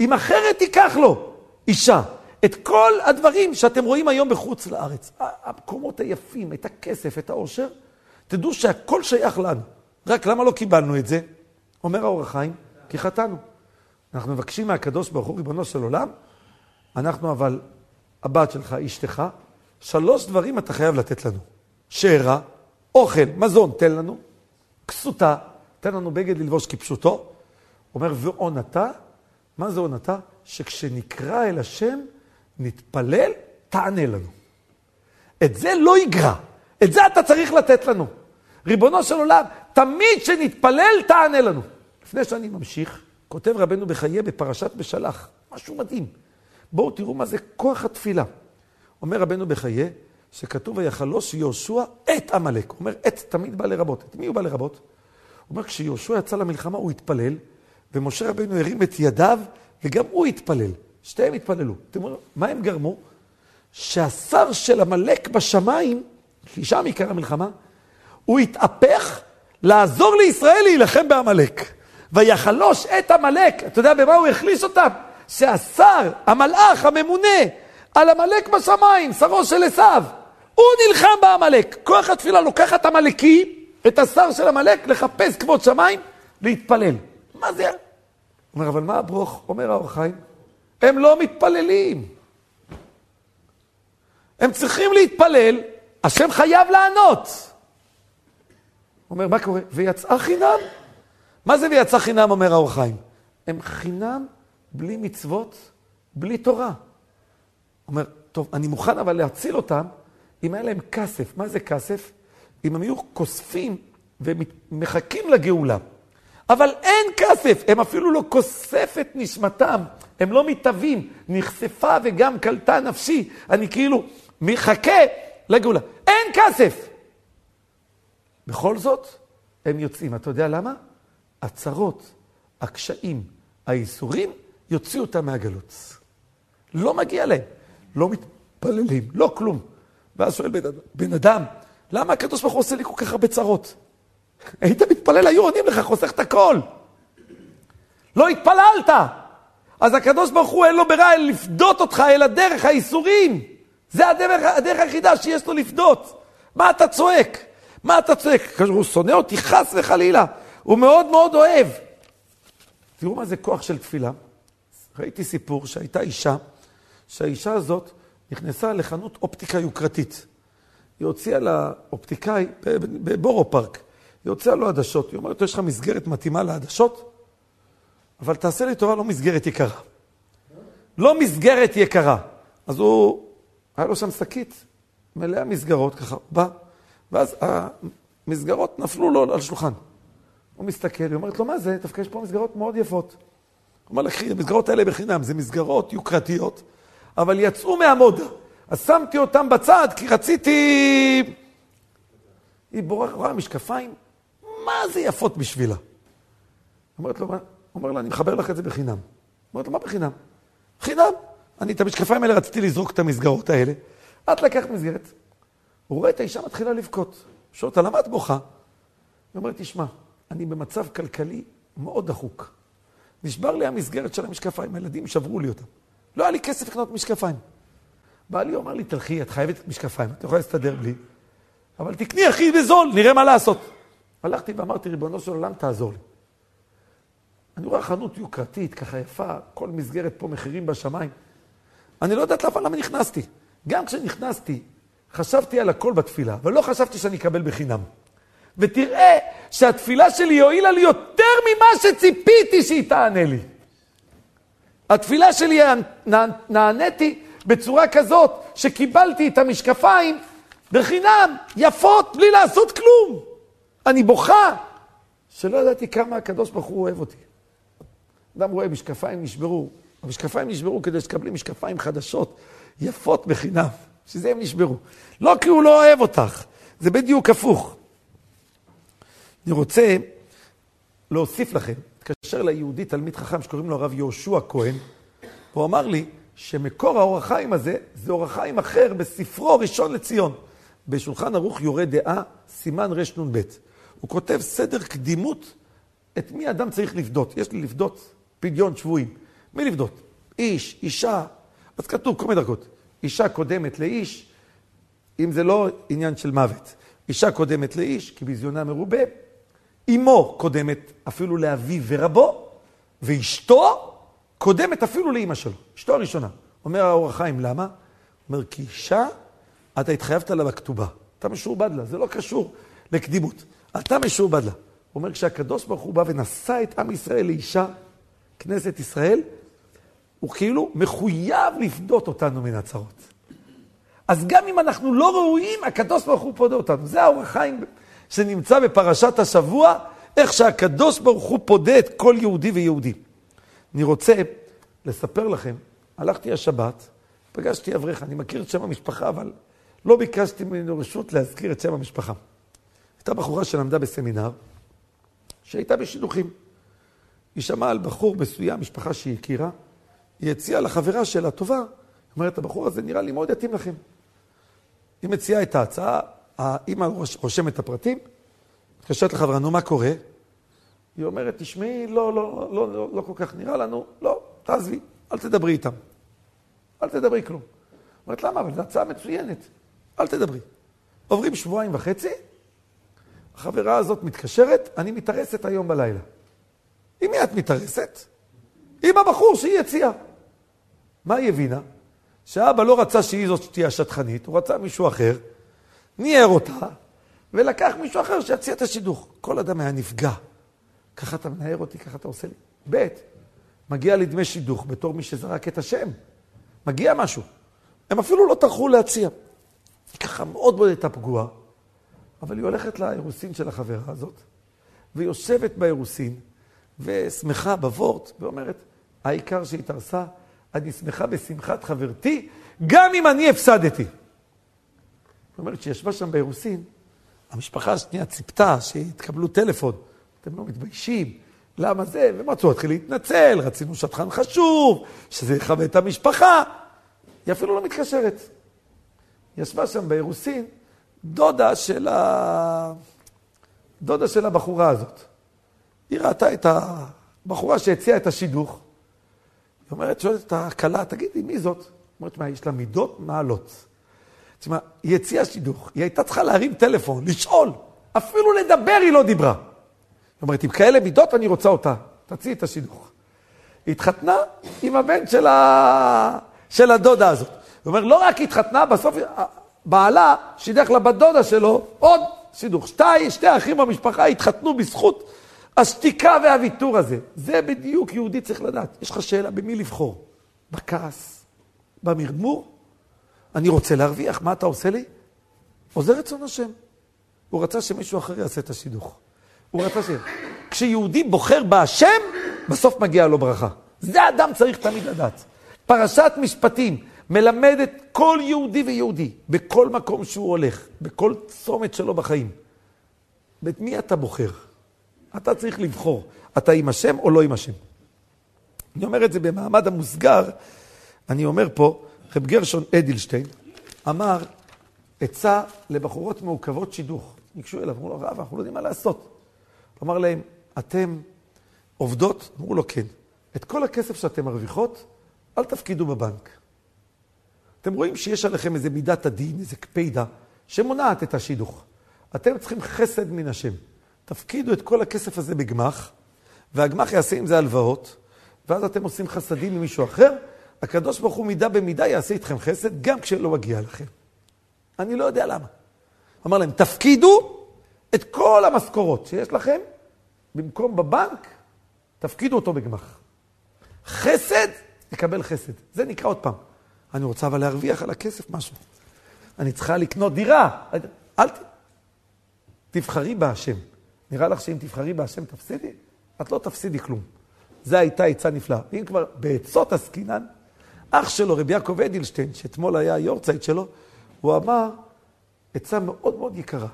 [0.00, 1.32] אם אחרת תיקח לו
[1.68, 2.02] אישה,
[2.44, 7.68] את כל הדברים שאתם רואים היום בחוץ לארץ, המקומות היפים, את הכסף, את העושר,
[8.28, 9.60] תדעו שהכל שייך לנו.
[10.06, 11.20] רק למה לא קיבלנו את זה?
[11.84, 12.52] אומר האור החיים,
[12.88, 13.36] כי חטאנו.
[14.14, 16.08] אנחנו מבקשים מהקדוש ברוך הוא, ריבונו של עולם,
[16.96, 17.60] אנחנו אבל,
[18.22, 19.22] הבת שלך, אשתך,
[19.80, 21.38] שלוש דברים אתה חייב לתת לנו.
[21.88, 22.40] שארה,
[22.94, 24.18] אוכל, מזון, תן לנו.
[24.88, 25.36] כסותה,
[25.80, 27.26] תן לנו בגד ללבוש כפשוטו.
[27.94, 28.90] אומר, ועונתה,
[29.58, 30.18] מה זה עונתה?
[30.44, 32.00] שכשנקרא אל השם,
[32.58, 33.30] נתפלל,
[33.68, 34.28] תענה לנו.
[35.44, 36.34] את זה לא יגרע,
[36.82, 38.06] את זה אתה צריך לתת לנו.
[38.68, 41.60] ריבונו של עולם, תמיד שנתפלל, תענה לנו.
[42.04, 46.06] לפני שאני ממשיך, כותב רבנו בחיי בפרשת בשלח, משהו מדהים.
[46.72, 48.24] בואו תראו מה זה כוח התפילה.
[49.02, 49.90] אומר רבנו בחיי,
[50.32, 51.82] שכתוב ויחלוש יהושע
[52.16, 52.70] את עמלק.
[52.70, 54.04] הוא אומר, את תמיד בא לרבות.
[54.10, 54.72] את מי הוא בא לרבות?
[54.72, 54.80] הוא
[55.50, 57.34] אומר, כשיהושע יצא למלחמה הוא התפלל,
[57.94, 59.38] ומשה רבנו הרים את ידיו,
[59.84, 60.70] וגם הוא התפלל.
[61.02, 61.74] שתיהם התפללו.
[61.90, 62.96] אתם אומרים, מה הם גרמו?
[63.72, 66.02] שהשר של עמלק בשמיים,
[66.46, 67.48] כי שם עיקר המלחמה,
[68.28, 69.20] הוא התהפך
[69.62, 71.64] לעזור לישראל להילחם בעמלק.
[72.12, 74.88] ויחלוש את עמלק, אתה יודע במה הוא החליש אותם?
[75.28, 77.38] שהשר, המלאך, הממונה
[77.94, 80.02] על עמלק בשמיים, שרו של עשיו,
[80.54, 81.76] הוא נלחם בעמלק.
[81.84, 86.00] כוח התפילה לוקח את עמלקי, את השר של עמלק, לחפש כבוד שמיים,
[86.42, 86.94] להתפלל.
[87.34, 87.70] מה זה?
[88.54, 89.42] אומר, אבל מה הברוך?
[89.48, 90.16] אומר האור חיים,
[90.82, 92.08] הם לא מתפללים.
[94.40, 95.60] הם צריכים להתפלל,
[96.04, 97.47] השם חייב לענות.
[99.10, 99.60] אומר, מה קורה?
[99.70, 100.58] ויצאה חינם.
[101.46, 102.96] מה זה ויצא חינם, אומר האור חיים?
[103.46, 104.26] הם חינם
[104.72, 105.70] בלי מצוות,
[106.14, 106.72] בלי תורה.
[107.88, 109.86] אומר, טוב, אני מוכן אבל להציל אותם
[110.42, 111.36] אם היה להם כסף.
[111.36, 112.12] מה זה כסף?
[112.64, 113.76] אם הם יהיו כוספים
[114.20, 115.78] ומחכים לגאולה.
[116.50, 119.80] אבל אין כסף, הם אפילו לא כוסף את נשמתם,
[120.20, 124.04] הם לא מתהווים, נחשפה וגם קלטה נפשי, אני כאילו
[124.40, 125.00] מחכה
[125.48, 125.80] לגאולה.
[126.06, 126.88] אין כסף!
[128.48, 129.06] בכל זאת,
[129.64, 130.14] הם יוצאים.
[130.14, 130.72] אתה יודע למה?
[131.42, 132.02] הצרות,
[132.60, 133.22] הקשיים,
[133.66, 134.32] האיסורים,
[134.70, 135.74] יוציאו אותם מהגלות.
[136.74, 137.40] לא מגיע להם.
[137.96, 139.60] לא מתפללים, לא כלום.
[140.16, 140.60] ואז שואל בן,
[140.94, 141.44] בן אדם,
[141.92, 143.74] למה הקדוש ברוך הוא עושה לי כל כך הרבה צרות?
[144.60, 146.60] היית מתפלל, היו עונים לך, חוסך את הכל.
[148.16, 148.90] לא התפללת.
[149.80, 153.42] אז הקדוש ברוך הוא אין לו ברירה אלא לפדות אותך אל הדרך האיסורים.
[153.90, 156.22] זה הדרך, הדרך היחידה שיש לו לפדות.
[156.54, 157.47] מה אתה צועק?
[157.84, 158.60] מה אתה צועק?
[158.68, 160.24] הוא שונא אותי חס וחלילה.
[160.62, 161.66] הוא מאוד מאוד אוהב.
[162.96, 164.10] תראו מה זה כוח של תפילה.
[164.98, 166.36] ראיתי סיפור שהייתה אישה,
[167.08, 167.90] שהאישה הזאת
[168.30, 170.26] נכנסה לחנות אופטיקה יוקרתית.
[171.00, 172.46] היא הוציאה לאופטיקאי
[173.04, 173.78] בבורו פארק,
[174.24, 175.10] היא הוציאה לו עדשות.
[175.10, 177.12] היא אומרת יש לך מסגרת מתאימה לעדשות?
[178.20, 179.80] אבל תעשה לי טובה, לא מסגרת יקרה.
[180.98, 182.18] לא מסגרת יקרה.
[182.66, 183.24] אז הוא,
[183.76, 184.64] היה לו שם שקית
[185.16, 186.48] מלאה מסגרות, ככה, בא,
[187.12, 187.36] ואז
[188.26, 189.72] המסגרות נפלו לו על השולחן.
[190.56, 191.78] הוא מסתכל, היא אומרת לו, מה זה?
[191.82, 193.16] דווקא יש פה מסגרות מאוד יפות.
[193.88, 196.62] הוא אומר המסגרות האלה בחינם, זה מסגרות יוקרתיות,
[197.18, 198.24] אבל יצאו מהמודה.
[198.68, 201.34] אז שמתי אותם בצד, כי רציתי...
[202.72, 203.94] היא בורחת, רואה משקפיים,
[204.42, 205.74] מה זה יפות בשבילה?
[206.98, 207.38] אומרת לו, מה?
[207.74, 208.96] אומר לה, אני מחבר לך את זה בחינם.
[209.54, 210.10] אומרת לו, מה בחינם?
[210.80, 211.12] חינם.
[211.60, 213.72] אני את המשקפיים האלה רציתי לזרוק את המסגרות האלה.
[214.32, 215.12] את לקחת מסגרת.
[215.88, 217.24] הוא רואה את האישה מתחילה לבכות.
[217.52, 218.38] שואל אותה, למה את בוכה?
[219.34, 219.84] היא אומרת, תשמע,
[220.30, 221.44] אני במצב כלכלי
[221.76, 222.52] מאוד דחוק.
[223.24, 225.62] נשבר לי המסגרת של המשקפיים, הילדים שברו לי אותה.
[226.16, 227.36] לא היה לי כסף לקנות משקפיים.
[228.30, 230.94] בעלי אומר לי, תלכי, את חייבת משקפיים, את יכולה להסתדר בלי.
[231.80, 233.58] אבל תקני הכי בזול, נראה מה לעשות.
[234.22, 235.98] הלכתי ואמרתי, ריבונו של עולם, תעזור לי.
[237.56, 241.10] אני רואה חנות יוקרתית, ככה יפה, כל מסגרת פה מחירים בשמיים.
[242.02, 243.22] אני לא יודעת למה נכנסתי.
[243.68, 244.62] גם כשנכנסתי,
[245.14, 247.80] חשבתי על הכל בתפילה, ולא חשבתי שאני אקבל בחינם.
[248.58, 249.18] ותראה
[249.50, 253.38] שהתפילה שלי הועילה לי יותר ממה שציפיתי שהיא תענה לי.
[254.90, 255.60] התפילה שלי,
[256.48, 260.18] נעניתי בצורה כזאת שקיבלתי את המשקפיים
[260.72, 263.20] בחינם, יפות, בלי לעשות כלום.
[263.86, 264.56] אני בוכה
[265.28, 267.16] שלא ידעתי כמה הקדוש ברוך הוא אוהב אותי.
[268.38, 269.68] אדם רואה משקפיים נשברו.
[270.02, 272.36] המשקפיים נשברו כדי שתקבלי משקפיים חדשות,
[272.80, 273.66] יפות בחינם.
[274.08, 274.76] שזה הם נשברו.
[275.20, 276.44] לא כי הוא לא אוהב אותך,
[276.80, 277.76] זה בדיוק הפוך.
[279.46, 279.96] אני רוצה
[281.10, 284.74] להוסיף לכם, התקשר ליהודי תלמיד חכם שקוראים לו הרב יהושע כהן,
[285.52, 290.34] הוא אמר לי שמקור האור החיים הזה זה אור החיים אחר בספרו ראשון לציון.
[290.88, 293.40] בשולחן ערוך יורה דעה, סימן רנ"ב.
[294.00, 295.54] הוא כותב סדר קדימות
[296.18, 297.36] את מי אדם צריך לפדות.
[297.36, 299.14] יש לי לפדות פדיון שבויים.
[299.54, 300.00] מי לפדות?
[300.38, 301.26] איש, אישה.
[301.78, 302.77] אז כתוב כל מיני דרגות.
[303.02, 304.26] אישה קודמת לאיש,
[305.20, 306.74] אם זה לא עניין של מוות.
[307.08, 308.98] אישה קודמת לאיש, כי ביזיונה מרובה.
[309.88, 312.48] אמו קודמת אפילו לאביו ורבו,
[313.02, 313.94] ואשתו
[314.38, 315.52] קודמת אפילו לאימא שלו.
[315.76, 316.28] אשתו הראשונה.
[316.64, 317.66] אומר האור החיים, למה?
[318.28, 319.06] אומר, כי אישה,
[319.80, 320.86] אתה התחייבת לה בכתובה.
[321.18, 322.54] אתה משועבד לה, זה לא קשור
[322.92, 323.44] לקדימות.
[323.76, 324.50] אתה משועבד לה.
[324.50, 324.60] הוא
[324.94, 327.66] אומר, כשהקדוש ברוך הוא בא ונשא את עם ישראל לאישה,
[328.38, 329.20] כנסת ישראל,
[330.20, 333.08] הוא כאילו מחויב לפדות אותנו מן הצרות.
[334.08, 336.86] אז גם אם אנחנו לא ראויים, הקדוש ברוך הוא פודה אותנו.
[336.86, 337.64] זה האור החיים
[338.08, 339.78] שנמצא בפרשת השבוע,
[340.16, 342.92] איך שהקדוש ברוך הוא פודה את כל יהודי ויהודי.
[343.74, 344.14] אני רוצה
[344.84, 345.54] לספר לכם,
[345.98, 346.88] הלכתי השבת,
[347.32, 349.32] פגשתי אברך, אני מכיר את שם המשפחה, אבל
[349.84, 352.12] לא ביקשתי ממנו רשות להזכיר את שם המשפחה.
[352.98, 354.30] הייתה בחורה שלמדה בסמינר,
[355.42, 356.30] שהייתה בשידוכים.
[357.34, 359.50] היא שמעה על בחור מסוים, משפחה שהיא הכירה,
[360.20, 361.60] היא הציעה לחברה שלה, טובה,
[362.16, 363.74] אומרת, הבחור הזה נראה לי מאוד יתאים לכם.
[365.02, 366.00] היא מציעה את ההצעה,
[366.38, 366.88] האמא
[367.20, 367.98] רושמת את הפרטים,
[368.80, 369.92] מתקשרת לחברה, נו, מה קורה?
[370.96, 374.80] היא אומרת, תשמעי, לא, לא, לא, לא, לא כל כך נראה לנו, לא, תעזבי,
[375.12, 375.70] אל תדברי איתם.
[376.82, 377.40] אל תדברי כלום.
[378.06, 378.40] אומרת, למה?
[378.40, 379.38] אבל זו הצעה מצוינת.
[380.00, 380.38] אל תדברי.
[381.08, 382.08] עוברים שבועיים וחצי,
[383.34, 386.00] החברה הזאת מתקשרת, אני מתארסת היום בלילה.
[387.00, 387.98] עם מי את מתארסת?
[388.82, 389.90] עם הבחור שהיא הציעה.
[391.04, 391.60] מה היא הבינה?
[392.24, 395.16] שאבא לא רצה שהיא זאת שתהיה השטחנית, הוא רצה מישהו אחר,
[395.98, 396.68] ניער אותה,
[397.34, 399.08] ולקח מישהו אחר שיציע את השידוך.
[399.20, 400.12] כל אדם היה נפגע.
[400.96, 402.34] ככה אתה מנער אותי, ככה אתה עושה לי.
[402.70, 402.86] ב',
[403.70, 405.88] מגיע לי דמי שידוך בתור מי שזרק את השם.
[406.66, 407.22] מגיע משהו.
[407.90, 409.08] הם אפילו לא טרחו להציע.
[409.92, 411.26] היא ככה מאוד מאוד הייתה פגועה,
[412.22, 414.20] אבל היא הולכת לאירוסין של החברה הזאת,
[414.96, 416.20] ויושבת באירוסין,
[416.80, 418.64] ושמחה בוורט, ואומרת,
[419.04, 420.04] העיקר שהתארסה,
[420.62, 422.28] אני שמחה בשמחת חברתי,
[422.66, 423.84] גם אם אני הפסדתי.
[423.84, 426.62] זאת אומרת, שישבה שם באירוסין,
[427.30, 429.76] המשפחה השנייה ציפתה שיתקבלו טלפון.
[430.20, 431.18] אתם לא מתביישים,
[431.58, 432.10] למה זה?
[432.16, 436.42] והם רצו להתחיל להתנצל, רצינו שטחן חשוב, שזה יכבד את המשפחה.
[437.26, 438.20] היא אפילו לא מתקשרת.
[439.38, 440.46] ישבה שם באירוסין
[441.04, 442.72] דודה של, ה...
[443.82, 445.00] דודה של הבחורה הזאת.
[445.90, 448.60] היא ראתה את הבחורה שהציעה את השידוך.
[449.70, 451.64] היא אומרת, שואלת את הכלה, תגידי, מי זאת?
[452.00, 453.64] אומרת, מה, יש לה מידות מעלות.
[454.38, 457.52] תשמע, היא הציעה שידוך, היא הייתה צריכה להרים טלפון, לשאול,
[457.92, 459.32] אפילו לדבר היא לא דיברה.
[459.32, 461.74] היא אומרת, עם כאלה מידות אני רוצה אותה,
[462.06, 462.90] תציעי את השידוך.
[463.66, 464.16] היא התחתנה
[464.62, 466.18] עם הבן של, ה...
[466.48, 467.28] של הדודה הזאת.
[467.28, 468.96] היא אומרת, לא רק התחתנה, בסוף
[469.64, 472.00] בעלה שידך לבת דודה שלו עוד
[472.32, 472.68] שידוך.
[472.68, 475.10] שתי, שתי אחים במשפחה התחתנו בזכות
[475.58, 476.98] השתיקה והוויתור הזה.
[477.16, 478.78] זה בדיוק יהודי צריך לדעת.
[478.82, 480.04] יש לך שאלה במי לבחור?
[480.50, 481.24] בכעס?
[481.82, 482.52] במרמור?
[483.34, 484.84] אני רוצה להרוויח, מה אתה עושה לי?
[485.74, 486.48] עוזר רצון השם.
[487.30, 488.98] הוא רצה שמישהו אחר יעשה את השידוך.
[489.50, 489.86] הוא רצה ש...
[490.50, 492.00] כשיהודי בוחר בהשם,
[492.48, 493.48] בסוף מגיעה לו ברכה.
[493.80, 495.24] זה אדם צריך תמיד לדעת.
[495.66, 502.30] פרשת משפטים מלמדת כל יהודי ויהודי, בכל מקום שהוא הולך, בכל צומת שלו בחיים.
[503.48, 504.30] את מי אתה בוחר?
[505.16, 506.06] אתה צריך לבחור.
[506.38, 507.52] אתה עם השם או לא עם השם?
[508.76, 510.30] אני אומר את זה במעמד המוסגר,
[511.08, 511.82] אני אומר פה,
[512.16, 513.26] רב גרשון אדלשטיין
[513.88, 514.18] אמר
[515.00, 517.14] עצה לבחורות מעוכבות שידוך.
[517.34, 519.20] ניגשו אליו, אמרו לו, רב, אנחנו לא יודעים מה לעשות.
[519.78, 520.20] הוא אמר להם,
[520.58, 521.00] אתם
[521.76, 522.30] עובדות?
[522.40, 522.86] אמרו לו, כן.
[523.36, 524.84] את כל הכסף שאתם מרוויחות,
[525.38, 526.30] אל תפקידו בבנק.
[527.60, 530.04] אתם רואים שיש עליכם איזה מידת הדין, איזה קפידה,
[530.46, 531.64] שמונעת את השידוך.
[532.16, 533.52] אתם צריכים חסד מן השם.
[534.08, 535.90] תפקידו את כל הכסף הזה בגמח,
[536.54, 537.96] והגמח יעשה עם זה הלוואות,
[538.48, 540.12] ואז אתם עושים חסדים עם מישהו אחר,
[540.62, 543.84] הקדוש ברוך הוא מידה במידה יעשה איתכם חסד, גם כשלא מגיע לכם.
[544.78, 545.46] אני לא יודע למה.
[546.26, 547.44] אמר להם, תפקידו
[547.94, 549.60] את כל המשכורות שיש לכם,
[550.34, 551.26] במקום בבנק,
[551.98, 552.98] תפקידו אותו בגמח.
[553.86, 554.48] חסד,
[554.88, 555.52] תקבל חסד.
[555.74, 556.34] זה נקרא עוד פעם.
[556.94, 558.56] אני רוצה אבל להרוויח על הכסף משהו.
[559.38, 560.62] אני צריכה לקנות דירה.
[561.18, 561.38] אל ת...
[562.70, 563.56] תבחרי בהשם.
[564.10, 565.72] נראה לך שאם תבחרי בהשם תפסידי?
[566.20, 567.00] את לא תפסידי כלום.
[567.64, 568.60] זו הייתה עצה נפלאה.
[568.72, 570.26] אם כבר בעצות עסקינן,
[570.90, 573.66] אח שלו, רבי יעקב אדלשטיין, שאתמול היה היורצייט שלו,
[574.20, 574.70] הוא אמר
[575.54, 576.68] עצה מאוד מאוד יקרה.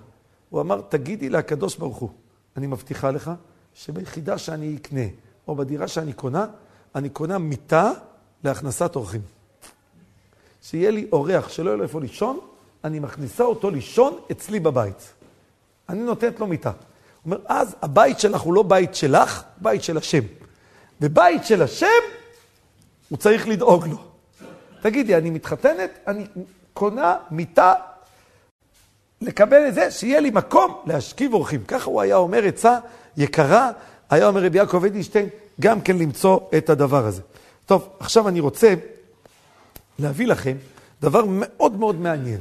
[0.50, 2.10] הוא אמר, תגידי לקדוש ברוך הוא,
[2.56, 3.30] אני מבטיחה לך
[3.74, 5.06] שביחידה שאני אקנה,
[5.48, 6.46] או בדירה שאני קונה,
[6.94, 7.92] אני קונה מיטה
[8.44, 9.20] להכנסת אורחים.
[10.62, 12.40] שיהיה לי אורח שלא יהיה לו איפה לישון,
[12.84, 15.12] אני מכניסה אותו לישון אצלי בבית.
[15.88, 16.72] אני נותנת לו מיטה.
[17.26, 20.22] אומר, אז הבית שלך הוא לא בית שלך, בית של השם.
[21.00, 21.86] ובית של השם,
[23.08, 23.96] הוא צריך לדאוג לו.
[24.82, 26.26] תגידי, אני מתחתנת, אני
[26.74, 27.74] קונה מיטה
[29.20, 31.64] לקבל את זה, שיהיה לי מקום להשכיב אורחים.
[31.64, 32.78] ככה הוא היה אומר עצה
[33.16, 33.70] יקרה,
[34.10, 35.28] היה אומר רבי יעקב אדינשטיין,
[35.60, 37.22] גם כן למצוא את הדבר הזה.
[37.66, 38.74] טוב, עכשיו אני רוצה
[39.98, 40.56] להביא לכם
[41.00, 42.40] דבר מאוד מאוד מעניין.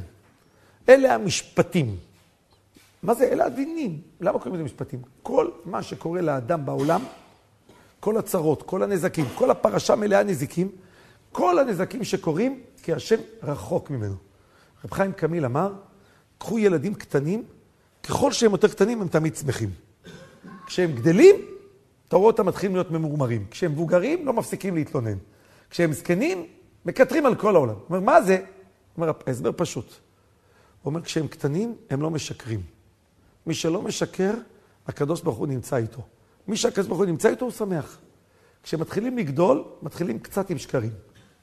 [0.89, 1.95] אלה המשפטים.
[3.03, 3.23] מה זה?
[3.23, 4.01] אלה הדינים.
[4.21, 5.01] למה קוראים לזה משפטים?
[5.23, 7.01] כל מה שקורה לאדם בעולם,
[7.99, 10.71] כל הצרות, כל הנזקים, כל הפרשה מלאה נזיקים,
[11.31, 14.15] כל הנזקים שקורים, כי השם רחוק ממנו.
[14.85, 15.73] רב חיים קמיל אמר,
[16.37, 17.43] קחו ילדים קטנים,
[18.03, 19.69] ככל שהם יותר קטנים הם תמיד שמחים.
[20.65, 21.35] כשהם גדלים,
[22.07, 23.45] אתה רואה אותם מתחילים להיות ממורמרים.
[23.51, 25.17] כשהם מבוגרים, לא מפסיקים להתלונן.
[25.69, 26.45] כשהם זקנים,
[26.85, 27.75] מקטרים על כל העולם.
[27.75, 28.35] הוא אומר, מה זה?
[28.35, 28.45] הוא
[28.97, 29.85] אומר, ההסבר פשוט.
[29.85, 32.72] הוא אומר, כשהם קטנים, הם לא משקרים.
[33.45, 34.33] מי שלא משקר,
[34.87, 36.01] הקדוש ברוך הוא נמצא איתו.
[36.47, 37.99] מי שהקדוש ברוך הוא נמצא איתו, הוא שמח.
[38.63, 40.91] כשמתחילים לגדול, מתחילים קצת עם שקרים.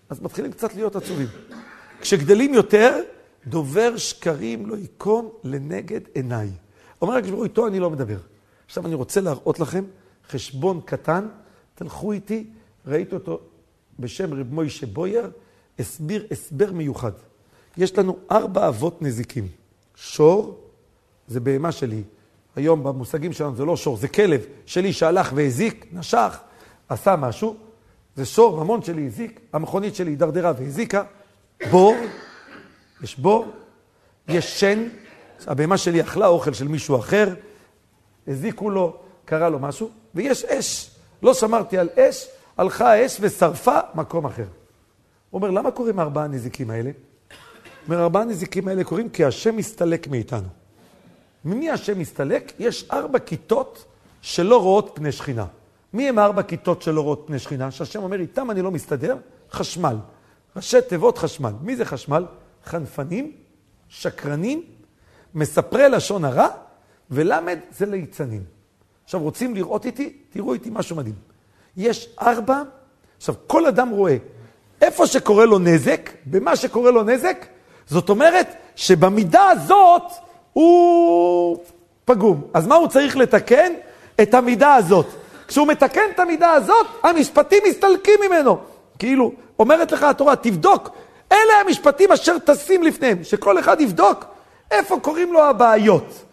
[0.08, 1.26] אז מתחילים קצת להיות עצובים.
[2.00, 3.02] כשגדלים יותר,
[3.46, 6.50] דובר שקרים לא ייכון לנגד עיניי.
[7.02, 8.18] אומר הקדוש ברוך הוא, איתו אני לא מדבר.
[8.66, 9.84] עכשיו אני רוצה להראות לכם
[10.28, 11.28] חשבון קטן,
[11.74, 12.46] תלכו איתי,
[12.86, 13.40] ראיתי אותו
[13.98, 15.30] בשם רב מוישה בויר,
[15.78, 17.12] הסביר הסבר מיוחד.
[17.76, 19.48] יש לנו ארבע אבות נזיקים.
[19.94, 20.69] שור,
[21.30, 22.02] זה בהמה שלי.
[22.56, 26.38] היום במושגים שלנו זה לא שור, זה כלב שלי שהלך והזיק, נשך,
[26.88, 27.56] עשה משהו.
[28.16, 31.02] זה שור, ממון שלי הזיק, המכונית שלי הידרדרה והזיקה.
[31.70, 31.96] בור,
[33.02, 33.52] יש בור,
[34.28, 34.88] יש שן,
[35.46, 37.34] הבהמה שלי אכלה אוכל של מישהו אחר,
[38.28, 40.90] הזיקו לו, קרה לו משהו, ויש אש.
[41.22, 44.46] לא שמרתי על אש, הלכה האש ושרפה מקום אחר.
[45.30, 46.90] הוא אומר, למה קוראים ארבעה נזיקים האלה?
[46.90, 47.34] הוא
[47.88, 50.59] אומר, ארבעה נזיקים האלה קוראים כי השם מסתלק מאיתנו.
[51.44, 52.52] ממי השם מסתלק?
[52.58, 53.84] יש ארבע כיתות
[54.22, 55.46] שלא רואות פני שכינה.
[55.92, 57.70] מי הם ארבע כיתות שלא רואות פני שכינה?
[57.70, 59.16] שהשם אומר, איתם אני לא מסתדר?
[59.52, 59.96] חשמל.
[60.56, 61.52] ראשי תיבות חשמל.
[61.60, 62.24] מי זה חשמל?
[62.64, 63.32] חנפנים,
[63.88, 64.62] שקרנים,
[65.34, 66.48] מספרי לשון הרע,
[67.10, 68.44] ולמד זה ליצנים.
[69.04, 70.16] עכשיו, רוצים לראות איתי?
[70.30, 71.14] תראו איתי משהו מדהים.
[71.76, 72.62] יש ארבע,
[73.16, 74.16] עכשיו, כל אדם רואה
[74.82, 77.46] איפה שקורה לו נזק, במה שקורה לו נזק,
[77.86, 80.02] זאת אומרת שבמידה הזאת
[80.52, 81.64] הוא
[82.04, 82.42] פגום.
[82.54, 83.72] אז מה הוא צריך לתקן?
[84.22, 85.06] את המידה הזאת.
[85.48, 88.58] כשהוא מתקן את המידה הזאת, המשפטים מסתלקים ממנו.
[88.98, 90.90] כאילו, אומרת לך התורה, תבדוק,
[91.32, 94.24] אלה המשפטים אשר טסים לפניהם, שכל אחד יבדוק
[94.70, 96.24] איפה קוראים לו הבעיות.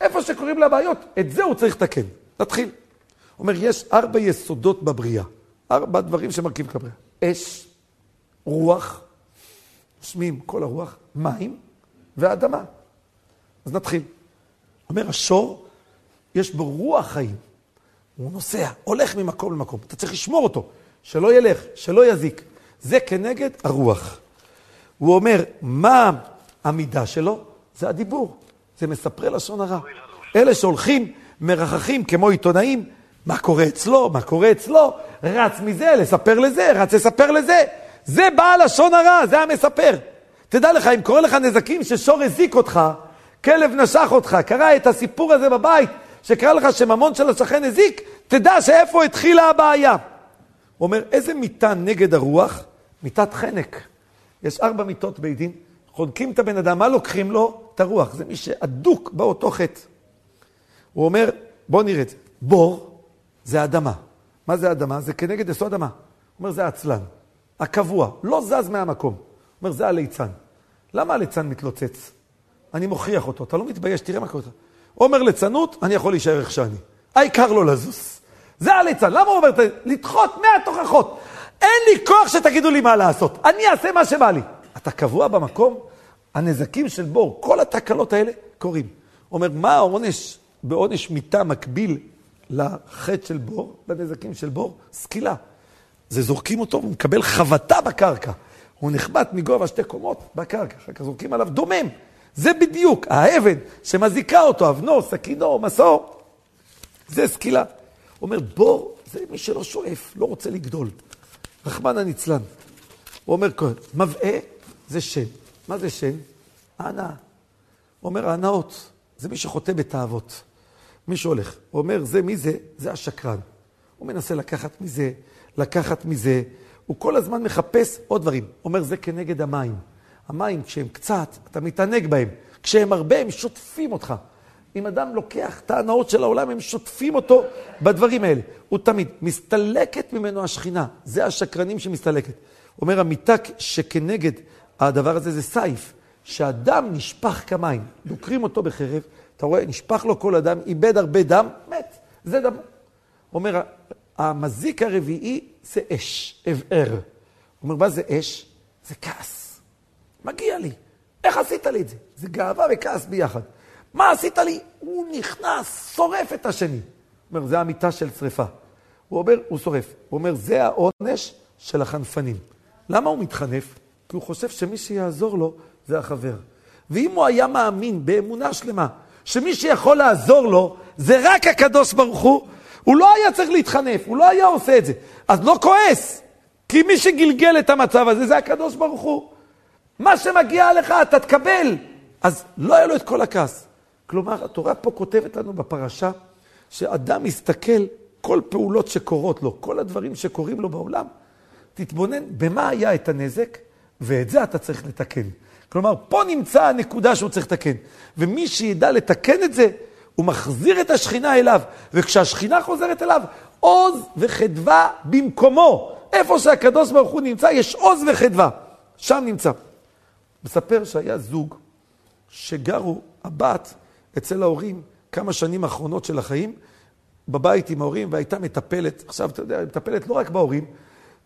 [0.00, 2.02] איפה שקוראים לו הבעיות, את זה הוא צריך לתקן.
[2.40, 2.70] נתחיל.
[3.38, 5.24] אומר, יש ארבע יסודות בבריאה,
[5.70, 6.94] ארבע דברים שמרכיב את הבריאה.
[7.24, 7.66] אש,
[8.44, 9.00] רוח,
[10.00, 11.56] נושמים כל הרוח, מים
[12.16, 12.64] ואדמה.
[13.66, 14.02] אז נתחיל.
[14.90, 15.66] אומר, השור,
[16.34, 17.36] יש בו רוח חיים.
[18.16, 19.80] הוא נוסע, הולך ממקום למקום.
[19.86, 20.66] אתה צריך לשמור אותו,
[21.02, 22.42] שלא ילך, שלא יזיק.
[22.82, 24.18] זה כנגד הרוח.
[24.98, 26.10] הוא אומר, מה
[26.64, 27.38] המידה שלו?
[27.78, 28.36] זה הדיבור,
[28.78, 29.78] זה מספרי לשון הרע.
[30.36, 32.84] אלה שהולכים, מרחכים כמו עיתונאים,
[33.26, 37.64] מה קורה אצלו, מה קורה אצלו, רץ מזה לספר לזה, רץ לספר לזה.
[38.04, 39.98] זה בעל לשון הרע, זה המספר.
[40.48, 42.80] תדע לך, אם קורה לך נזקים ששור הזיק אותך,
[43.46, 45.90] כלב נשך אותך, קרה את הסיפור הזה בבית,
[46.22, 49.92] שקרה לך שממון של השכן הזיק, תדע שאיפה התחילה הבעיה.
[50.78, 52.64] הוא אומר, איזה מיטה נגד הרוח?
[53.02, 53.80] מיטת חנק.
[54.42, 55.52] יש ארבע מיטות בית דין,
[55.92, 57.60] חונקים את הבן אדם, מה לוקחים לו?
[57.74, 58.14] את הרוח.
[58.14, 59.80] זה מי שאדוק באותו חטא.
[60.92, 61.30] הוא אומר,
[61.68, 62.16] בואו נראה את זה.
[62.42, 63.00] בור
[63.44, 63.92] זה אדמה.
[64.46, 65.00] מה זה אדמה?
[65.00, 65.86] זה כנגד יסוד אדמה.
[65.86, 65.92] הוא
[66.38, 67.00] אומר, זה עצלן.
[67.60, 69.14] הקבוע, לא זז מהמקום.
[69.14, 69.22] הוא
[69.62, 70.28] אומר, זה הליצן.
[70.94, 72.15] למה הליצן מתלוצץ?
[72.76, 74.44] אני מוכיח אותו, אתה לא מתבייש, תראה מה קורה.
[75.00, 76.76] אומר ליצנות, אני יכול להישאר איך שאני.
[77.14, 78.20] העיקר לא לזוז.
[78.58, 79.10] זה הליצן.
[79.10, 79.50] למה הוא אומר,
[79.84, 81.18] לדחות מהתוכחות.
[81.62, 83.38] אין לי כוח שתגידו לי מה לעשות.
[83.44, 84.40] אני אעשה מה שבא לי.
[84.76, 85.78] אתה קבוע במקום,
[86.34, 88.86] הנזקים של בור, כל התקלות האלה קורים.
[89.32, 91.98] אומר, מה העונש בעונש מיתה מקביל
[92.50, 94.76] לחטא של בור, לנזקים של בור?
[94.92, 95.34] סקילה.
[96.08, 98.32] זה זורקים אותו, הוא מקבל חבטה בקרקע.
[98.80, 101.88] הוא נחבט מגובה שתי קומות בקרקע, אחר כך זורקים עליו דומם.
[102.36, 106.20] זה בדיוק, האבן שמזיקה אותו, אבנו, סכינו, מסור,
[107.08, 107.64] זה סקילה.
[108.18, 110.90] הוא אומר, בור זה מי שלא שואף, לא רוצה לגדול.
[111.66, 112.42] רחמן הנצלן.
[113.24, 113.48] הוא אומר,
[113.94, 114.38] מבעה
[114.88, 115.24] זה שן.
[115.68, 116.12] מה זה שן?
[116.78, 117.10] הנאה.
[118.00, 120.42] הוא אומר, ההנאות זה מי שחוטא בתאוות.
[121.08, 121.56] מי שהולך.
[121.70, 122.52] הוא אומר, זה מי זה?
[122.78, 123.38] זה השקרן.
[123.98, 125.12] הוא מנסה לקחת מזה,
[125.58, 126.42] לקחת מזה.
[126.86, 128.44] הוא כל הזמן מחפש עוד דברים.
[128.44, 129.74] הוא אומר, זה כנגד המים.
[130.28, 132.28] המים, כשהם קצת, אתה מתענג בהם.
[132.62, 134.14] כשהם הרבה, הם שוטפים אותך.
[134.76, 137.44] אם אדם לוקח את ההנאות של העולם, הם שוטפים אותו
[137.82, 138.40] בדברים האלה.
[138.68, 140.86] הוא תמיד, מסתלקת ממנו השכינה.
[141.04, 142.34] זה השקרנים שמסתלקת.
[142.82, 144.32] אומר המיתה שכנגד
[144.80, 145.92] הדבר הזה זה סייף,
[146.24, 149.02] שאדם נשפך כמים, דוקרים אותו בחרב,
[149.36, 151.98] אתה רואה, נשפך לו כל אדם, איבד הרבה דם, מת.
[152.24, 152.56] זה דם.
[153.34, 153.60] אומר,
[154.18, 157.00] המזיק הרביעי זה אש, אבער.
[157.62, 158.46] אומר, מה זה אש?
[158.88, 159.45] זה כעס.
[160.26, 160.70] מגיע לי.
[161.24, 161.96] איך עשית לי את זה?
[162.16, 163.40] זה גאווה וכעס ביחד.
[163.94, 164.60] מה עשית לי?
[164.78, 166.76] הוא נכנס, שורף את השני.
[166.76, 168.44] הוא אומר, זה המיטה של שריפה.
[169.08, 169.94] הוא אומר, הוא שורף.
[170.08, 172.36] הוא אומר, זה העונש של החנפנים.
[172.88, 173.78] למה הוא מתחנף?
[174.08, 175.54] כי הוא חושב שמי שיעזור לו
[175.86, 176.34] זה החבר.
[176.90, 178.86] ואם הוא היה מאמין באמונה שלמה,
[179.24, 182.46] שמי שיכול לעזור לו זה רק הקדוש ברוך הוא,
[182.84, 184.92] הוא לא היה צריך להתחנף, הוא לא היה עושה את זה.
[185.28, 186.22] אז לא כועס,
[186.68, 189.35] כי מי שגלגל את המצב הזה זה הקדוש ברוך הוא.
[189.98, 191.76] מה שמגיע לך אתה תקבל.
[192.22, 193.66] אז לא היה לו את כל הכעס.
[194.06, 196.10] כלומר, התורה פה כותבת לנו בפרשה,
[196.70, 197.86] שאדם מסתכל
[198.20, 201.06] כל פעולות שקורות לו, כל הדברים שקורים לו בעולם,
[201.74, 203.58] תתבונן במה היה את הנזק,
[204.00, 205.28] ואת זה אתה צריך לתקן.
[205.68, 207.72] כלומר, פה נמצא הנקודה שהוא צריך לתקן.
[208.18, 209.68] ומי שידע לתקן את זה,
[210.14, 211.60] הוא מחזיר את השכינה אליו.
[211.94, 213.22] וכשהשכינה חוזרת אליו,
[213.60, 215.92] עוז וחדווה במקומו.
[216.12, 218.50] איפה שהקדוש ברוך הוא נמצא, יש עוז וחדווה.
[218.96, 219.50] שם נמצא.
[220.46, 221.54] מספר שהיה זוג
[222.28, 223.74] שגרו, הבת,
[224.18, 224.82] אצל ההורים
[225.12, 226.54] כמה שנים האחרונות של החיים,
[227.28, 230.64] בבית עם ההורים, והייתה מטפלת, עכשיו אתה יודע, מטפלת לא רק בהורים,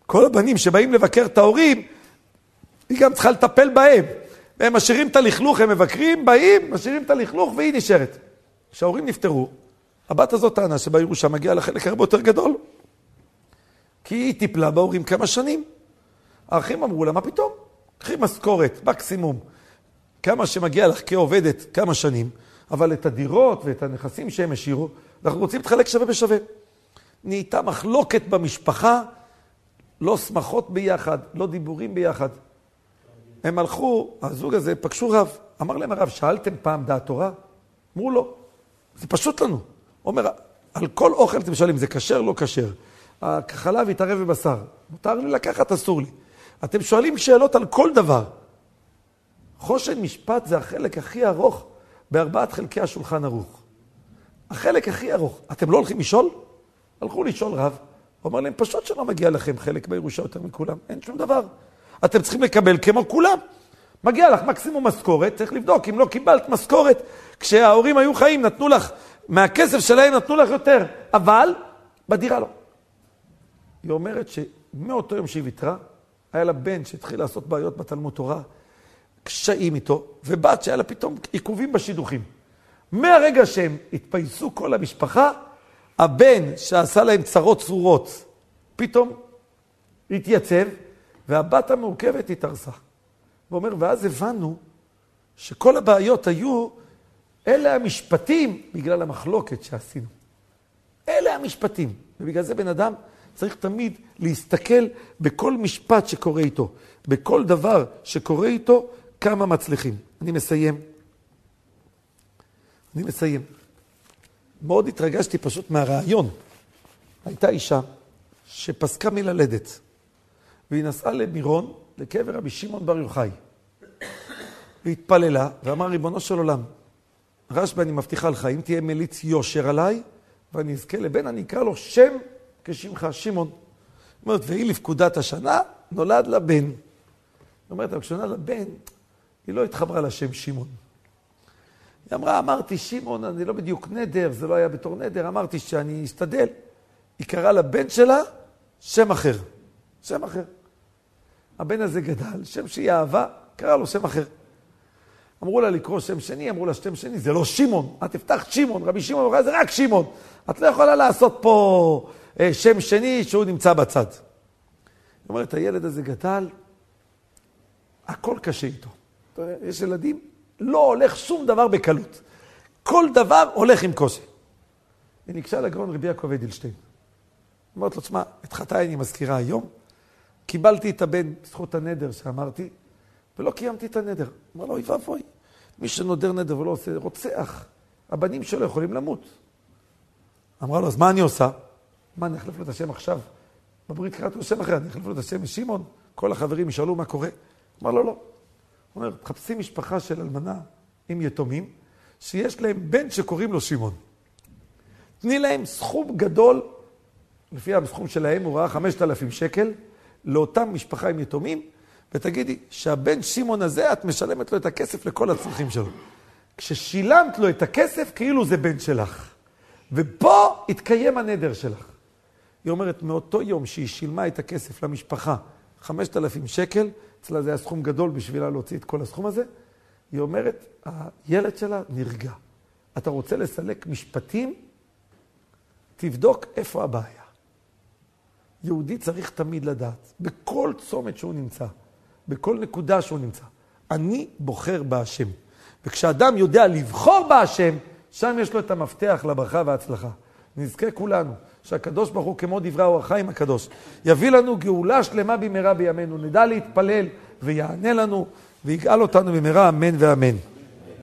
[0.05, 1.81] כל הבנים שבאים לבקר את ההורים,
[2.89, 4.05] היא גם צריכה לטפל בהם.
[4.59, 8.17] והם משאירים את הלכלוך, הם מבקרים, באים, משאירים את הלכלוך והיא נשארת.
[8.71, 9.49] כשההורים נפטרו,
[10.09, 12.57] הבת הזאת טענה שבירושה מגיע לה חלק הרבה יותר גדול.
[14.03, 15.63] כי היא טיפלה בהורים כמה שנים.
[16.49, 17.60] האחים אמרו לה, מה פתאום?
[18.01, 19.39] קחי משכורת, מקסימום.
[20.23, 22.29] כמה שמגיע לך כעובדת, כמה שנים,
[22.71, 24.89] אבל את הדירות ואת הנכסים שהם השאירו,
[25.25, 26.37] אנחנו רוצים להתחלק שווה בשווה.
[27.23, 29.01] נהייתה מחלוקת במשפחה,
[30.01, 32.29] לא שמחות ביחד, לא דיבורים ביחד.
[33.43, 35.37] הם הלכו, הזוג הזה, פגשו רב.
[35.61, 37.31] אמר להם הרב, שאלתם פעם דעת תורה?
[37.97, 38.33] אמרו לו,
[38.95, 39.59] זה פשוט לנו.
[40.05, 40.27] אומר,
[40.73, 42.69] על כל אוכל אתם שואלים, זה כשר, לא כשר.
[43.21, 44.57] החלב יתערב בבשר.
[44.89, 46.07] מותר לי לקחת, אסור לי.
[46.63, 48.23] אתם שואלים שאלות על כל דבר.
[49.59, 51.65] חושן משפט זה החלק הכי ארוך
[52.11, 53.61] בארבעת חלקי השולחן ערוך.
[54.49, 55.39] החלק הכי ארוך.
[55.51, 56.29] אתם לא הולכים לשאול?
[57.01, 57.77] הלכו לשאול רב.
[58.21, 60.77] הוא אומר להם, פשוט שלא מגיע לכם חלק בירושה יותר מכולם.
[60.89, 61.41] אין שום דבר.
[62.05, 63.37] אתם צריכים לקבל כמו כולם.
[64.03, 67.03] מגיע לך מקסימום משכורת, צריך לבדוק אם לא קיבלת משכורת.
[67.39, 68.91] כשההורים היו חיים, נתנו לך,
[69.27, 71.53] מהכסף שלהם נתנו לך יותר, אבל
[72.09, 72.47] בדירה לא.
[73.83, 75.75] היא אומרת שמאותו יום שהיא ויתרה,
[76.33, 78.41] היה לה בן שהתחיל לעשות בעיות בתלמוד תורה,
[79.23, 82.23] קשיים איתו, ובת שהיה לה פתאום עיכובים בשידוכים.
[82.91, 85.31] מהרגע שהם התפייסו כל המשפחה,
[85.99, 88.25] הבן שעשה להם צרות צרורות,
[88.75, 89.13] פתאום
[90.11, 90.65] התייצב,
[91.29, 92.71] והבת המורכבת התארסה.
[93.49, 94.55] הוא אומר, ואז הבנו
[95.35, 96.67] שכל הבעיות היו,
[97.47, 100.07] אלה המשפטים בגלל המחלוקת שעשינו.
[101.09, 101.93] אלה המשפטים.
[102.19, 102.93] ובגלל זה בן אדם
[103.35, 104.87] צריך תמיד להסתכל
[105.21, 106.71] בכל משפט שקורה איתו,
[107.07, 108.89] בכל דבר שקורה איתו,
[109.21, 109.95] כמה מצליחים.
[110.21, 110.81] אני מסיים.
[112.95, 113.41] אני מסיים.
[114.61, 116.29] מאוד התרגשתי פשוט מהרעיון.
[117.25, 117.79] הייתה אישה
[118.45, 119.79] שפסקה מללדת,
[120.71, 123.29] והיא נסעה למירון, לקבר רבי שמעון בר יוחאי.
[124.85, 126.63] והתפללה, ואמר, ריבונו של עולם,
[127.51, 130.01] רשב"י, אני מבטיחה לך, אם תהיה מליץ יושר עליי,
[130.53, 132.17] ואני אזכה לבן, אני אקרא לו שם
[132.63, 133.49] כשמך, שמעון.
[133.49, 135.59] זאת אומרת, והיא לפקודת השנה,
[135.91, 136.69] נולד לה בן.
[136.69, 138.65] זאת אומרת, אבל כשנולד לה בן,
[139.47, 140.67] היא לא התחברה לשם שמעון.
[142.09, 146.03] היא אמרה, אמרתי, שמעון, אני לא בדיוק נדר, זה לא היה בתור נדר, אמרתי שאני
[146.03, 146.47] אשתדל.
[147.19, 148.19] היא קראה לבן שלה
[148.79, 149.37] שם אחר.
[150.03, 150.43] שם אחר.
[151.59, 154.23] הבן הזה גדל, שם שהיא אהבה, קרא לו שם אחר.
[155.43, 158.83] אמרו לה לקרוא שם שני, אמרו לה שם שני, זה לא שמעון, את תפתח שמעון,
[158.83, 160.05] רבי שמעון זה רק שמעון.
[160.49, 164.05] את לא יכולה לעשות פה אה, שם שני שהוא נמצא בצד.
[164.11, 164.19] היא
[165.29, 166.49] אומרת, הילד הזה גדל,
[168.07, 168.89] הכל קשה איתו.
[169.63, 170.19] יש ילדים,
[170.59, 172.21] לא הולך שום דבר בקלות.
[172.83, 174.21] כל דבר הולך עם קושי.
[175.27, 176.73] היא ניגשה לגאון רבי יעקב אדלשטיין.
[177.75, 179.65] אומרת לו, תשמע, את חטאי אני מזכירה היום,
[180.45, 182.69] קיבלתי את הבן בזכות הנדר שאמרתי,
[183.39, 184.29] ולא קיימתי את הנדר.
[184.55, 185.21] אמר לו, אוי ואבוי,
[185.79, 187.65] מי שנודר נדר ולא עושה, רוצח.
[188.09, 189.25] הבנים שלו יכולים למות.
[190.63, 191.49] אמרה לו, אז מה אני עושה?
[192.17, 193.19] מה, אני אחליף לו את השם עכשיו?
[193.89, 195.83] בברית קראתי לו שם אחר, אני אחליף לו את השם משמעון?
[196.15, 197.29] כל החברים ישאלו מה קורה.
[197.83, 198.11] אמר לו, לא.
[198.93, 200.55] הוא אומר, תחפשי משפחה של אלמנה
[201.09, 201.69] עם יתומים,
[202.19, 203.93] שיש להם בן שקוראים לו שמעון.
[205.19, 206.61] תני להם סכום גדול,
[207.51, 209.71] לפי הסכום שלהם, הוא ראה 5,000 שקל,
[210.25, 211.61] לאותם משפחה עם יתומים,
[212.13, 215.89] ותגידי שהבן שמעון הזה, את משלמת לו את הכסף לכל הצרכים שלו.
[216.57, 219.30] כששילמת לו את הכסף, כאילו זה בן שלך.
[219.91, 221.85] ופה התקיים הנדר שלך.
[222.63, 225.35] היא אומרת, מאותו יום שהיא שילמה את הכסף למשפחה,
[225.81, 226.89] 5,000 שקל,
[227.21, 229.43] אצלה זה היה סכום גדול בשבילה להוציא את כל הסכום הזה,
[230.11, 230.85] היא אומרת,
[231.27, 232.31] הילד שלה נרגע.
[232.97, 234.55] אתה רוצה לסלק משפטים?
[235.95, 237.21] תבדוק איפה הבעיה.
[238.63, 241.65] יהודי צריך תמיד לדעת, בכל צומת שהוא נמצא,
[242.27, 243.43] בכל נקודה שהוא נמצא,
[243.91, 245.27] אני בוחר בהשם.
[245.85, 247.77] וכשאדם יודע לבחור בהשם,
[248.11, 250.09] שם יש לו את המפתח לברכה וההצלחה.
[250.57, 251.31] נזכה כולנו
[251.63, 253.69] שהקדוש ברוך הוא כמו דברי האור החיים הקדוש,
[254.05, 257.05] יביא לנו גאולה שלמה במהרה בימינו, נדע להתפלל
[257.43, 258.27] ויענה לנו
[258.65, 260.35] ויגאל אותנו במהרה, אמן ואמן.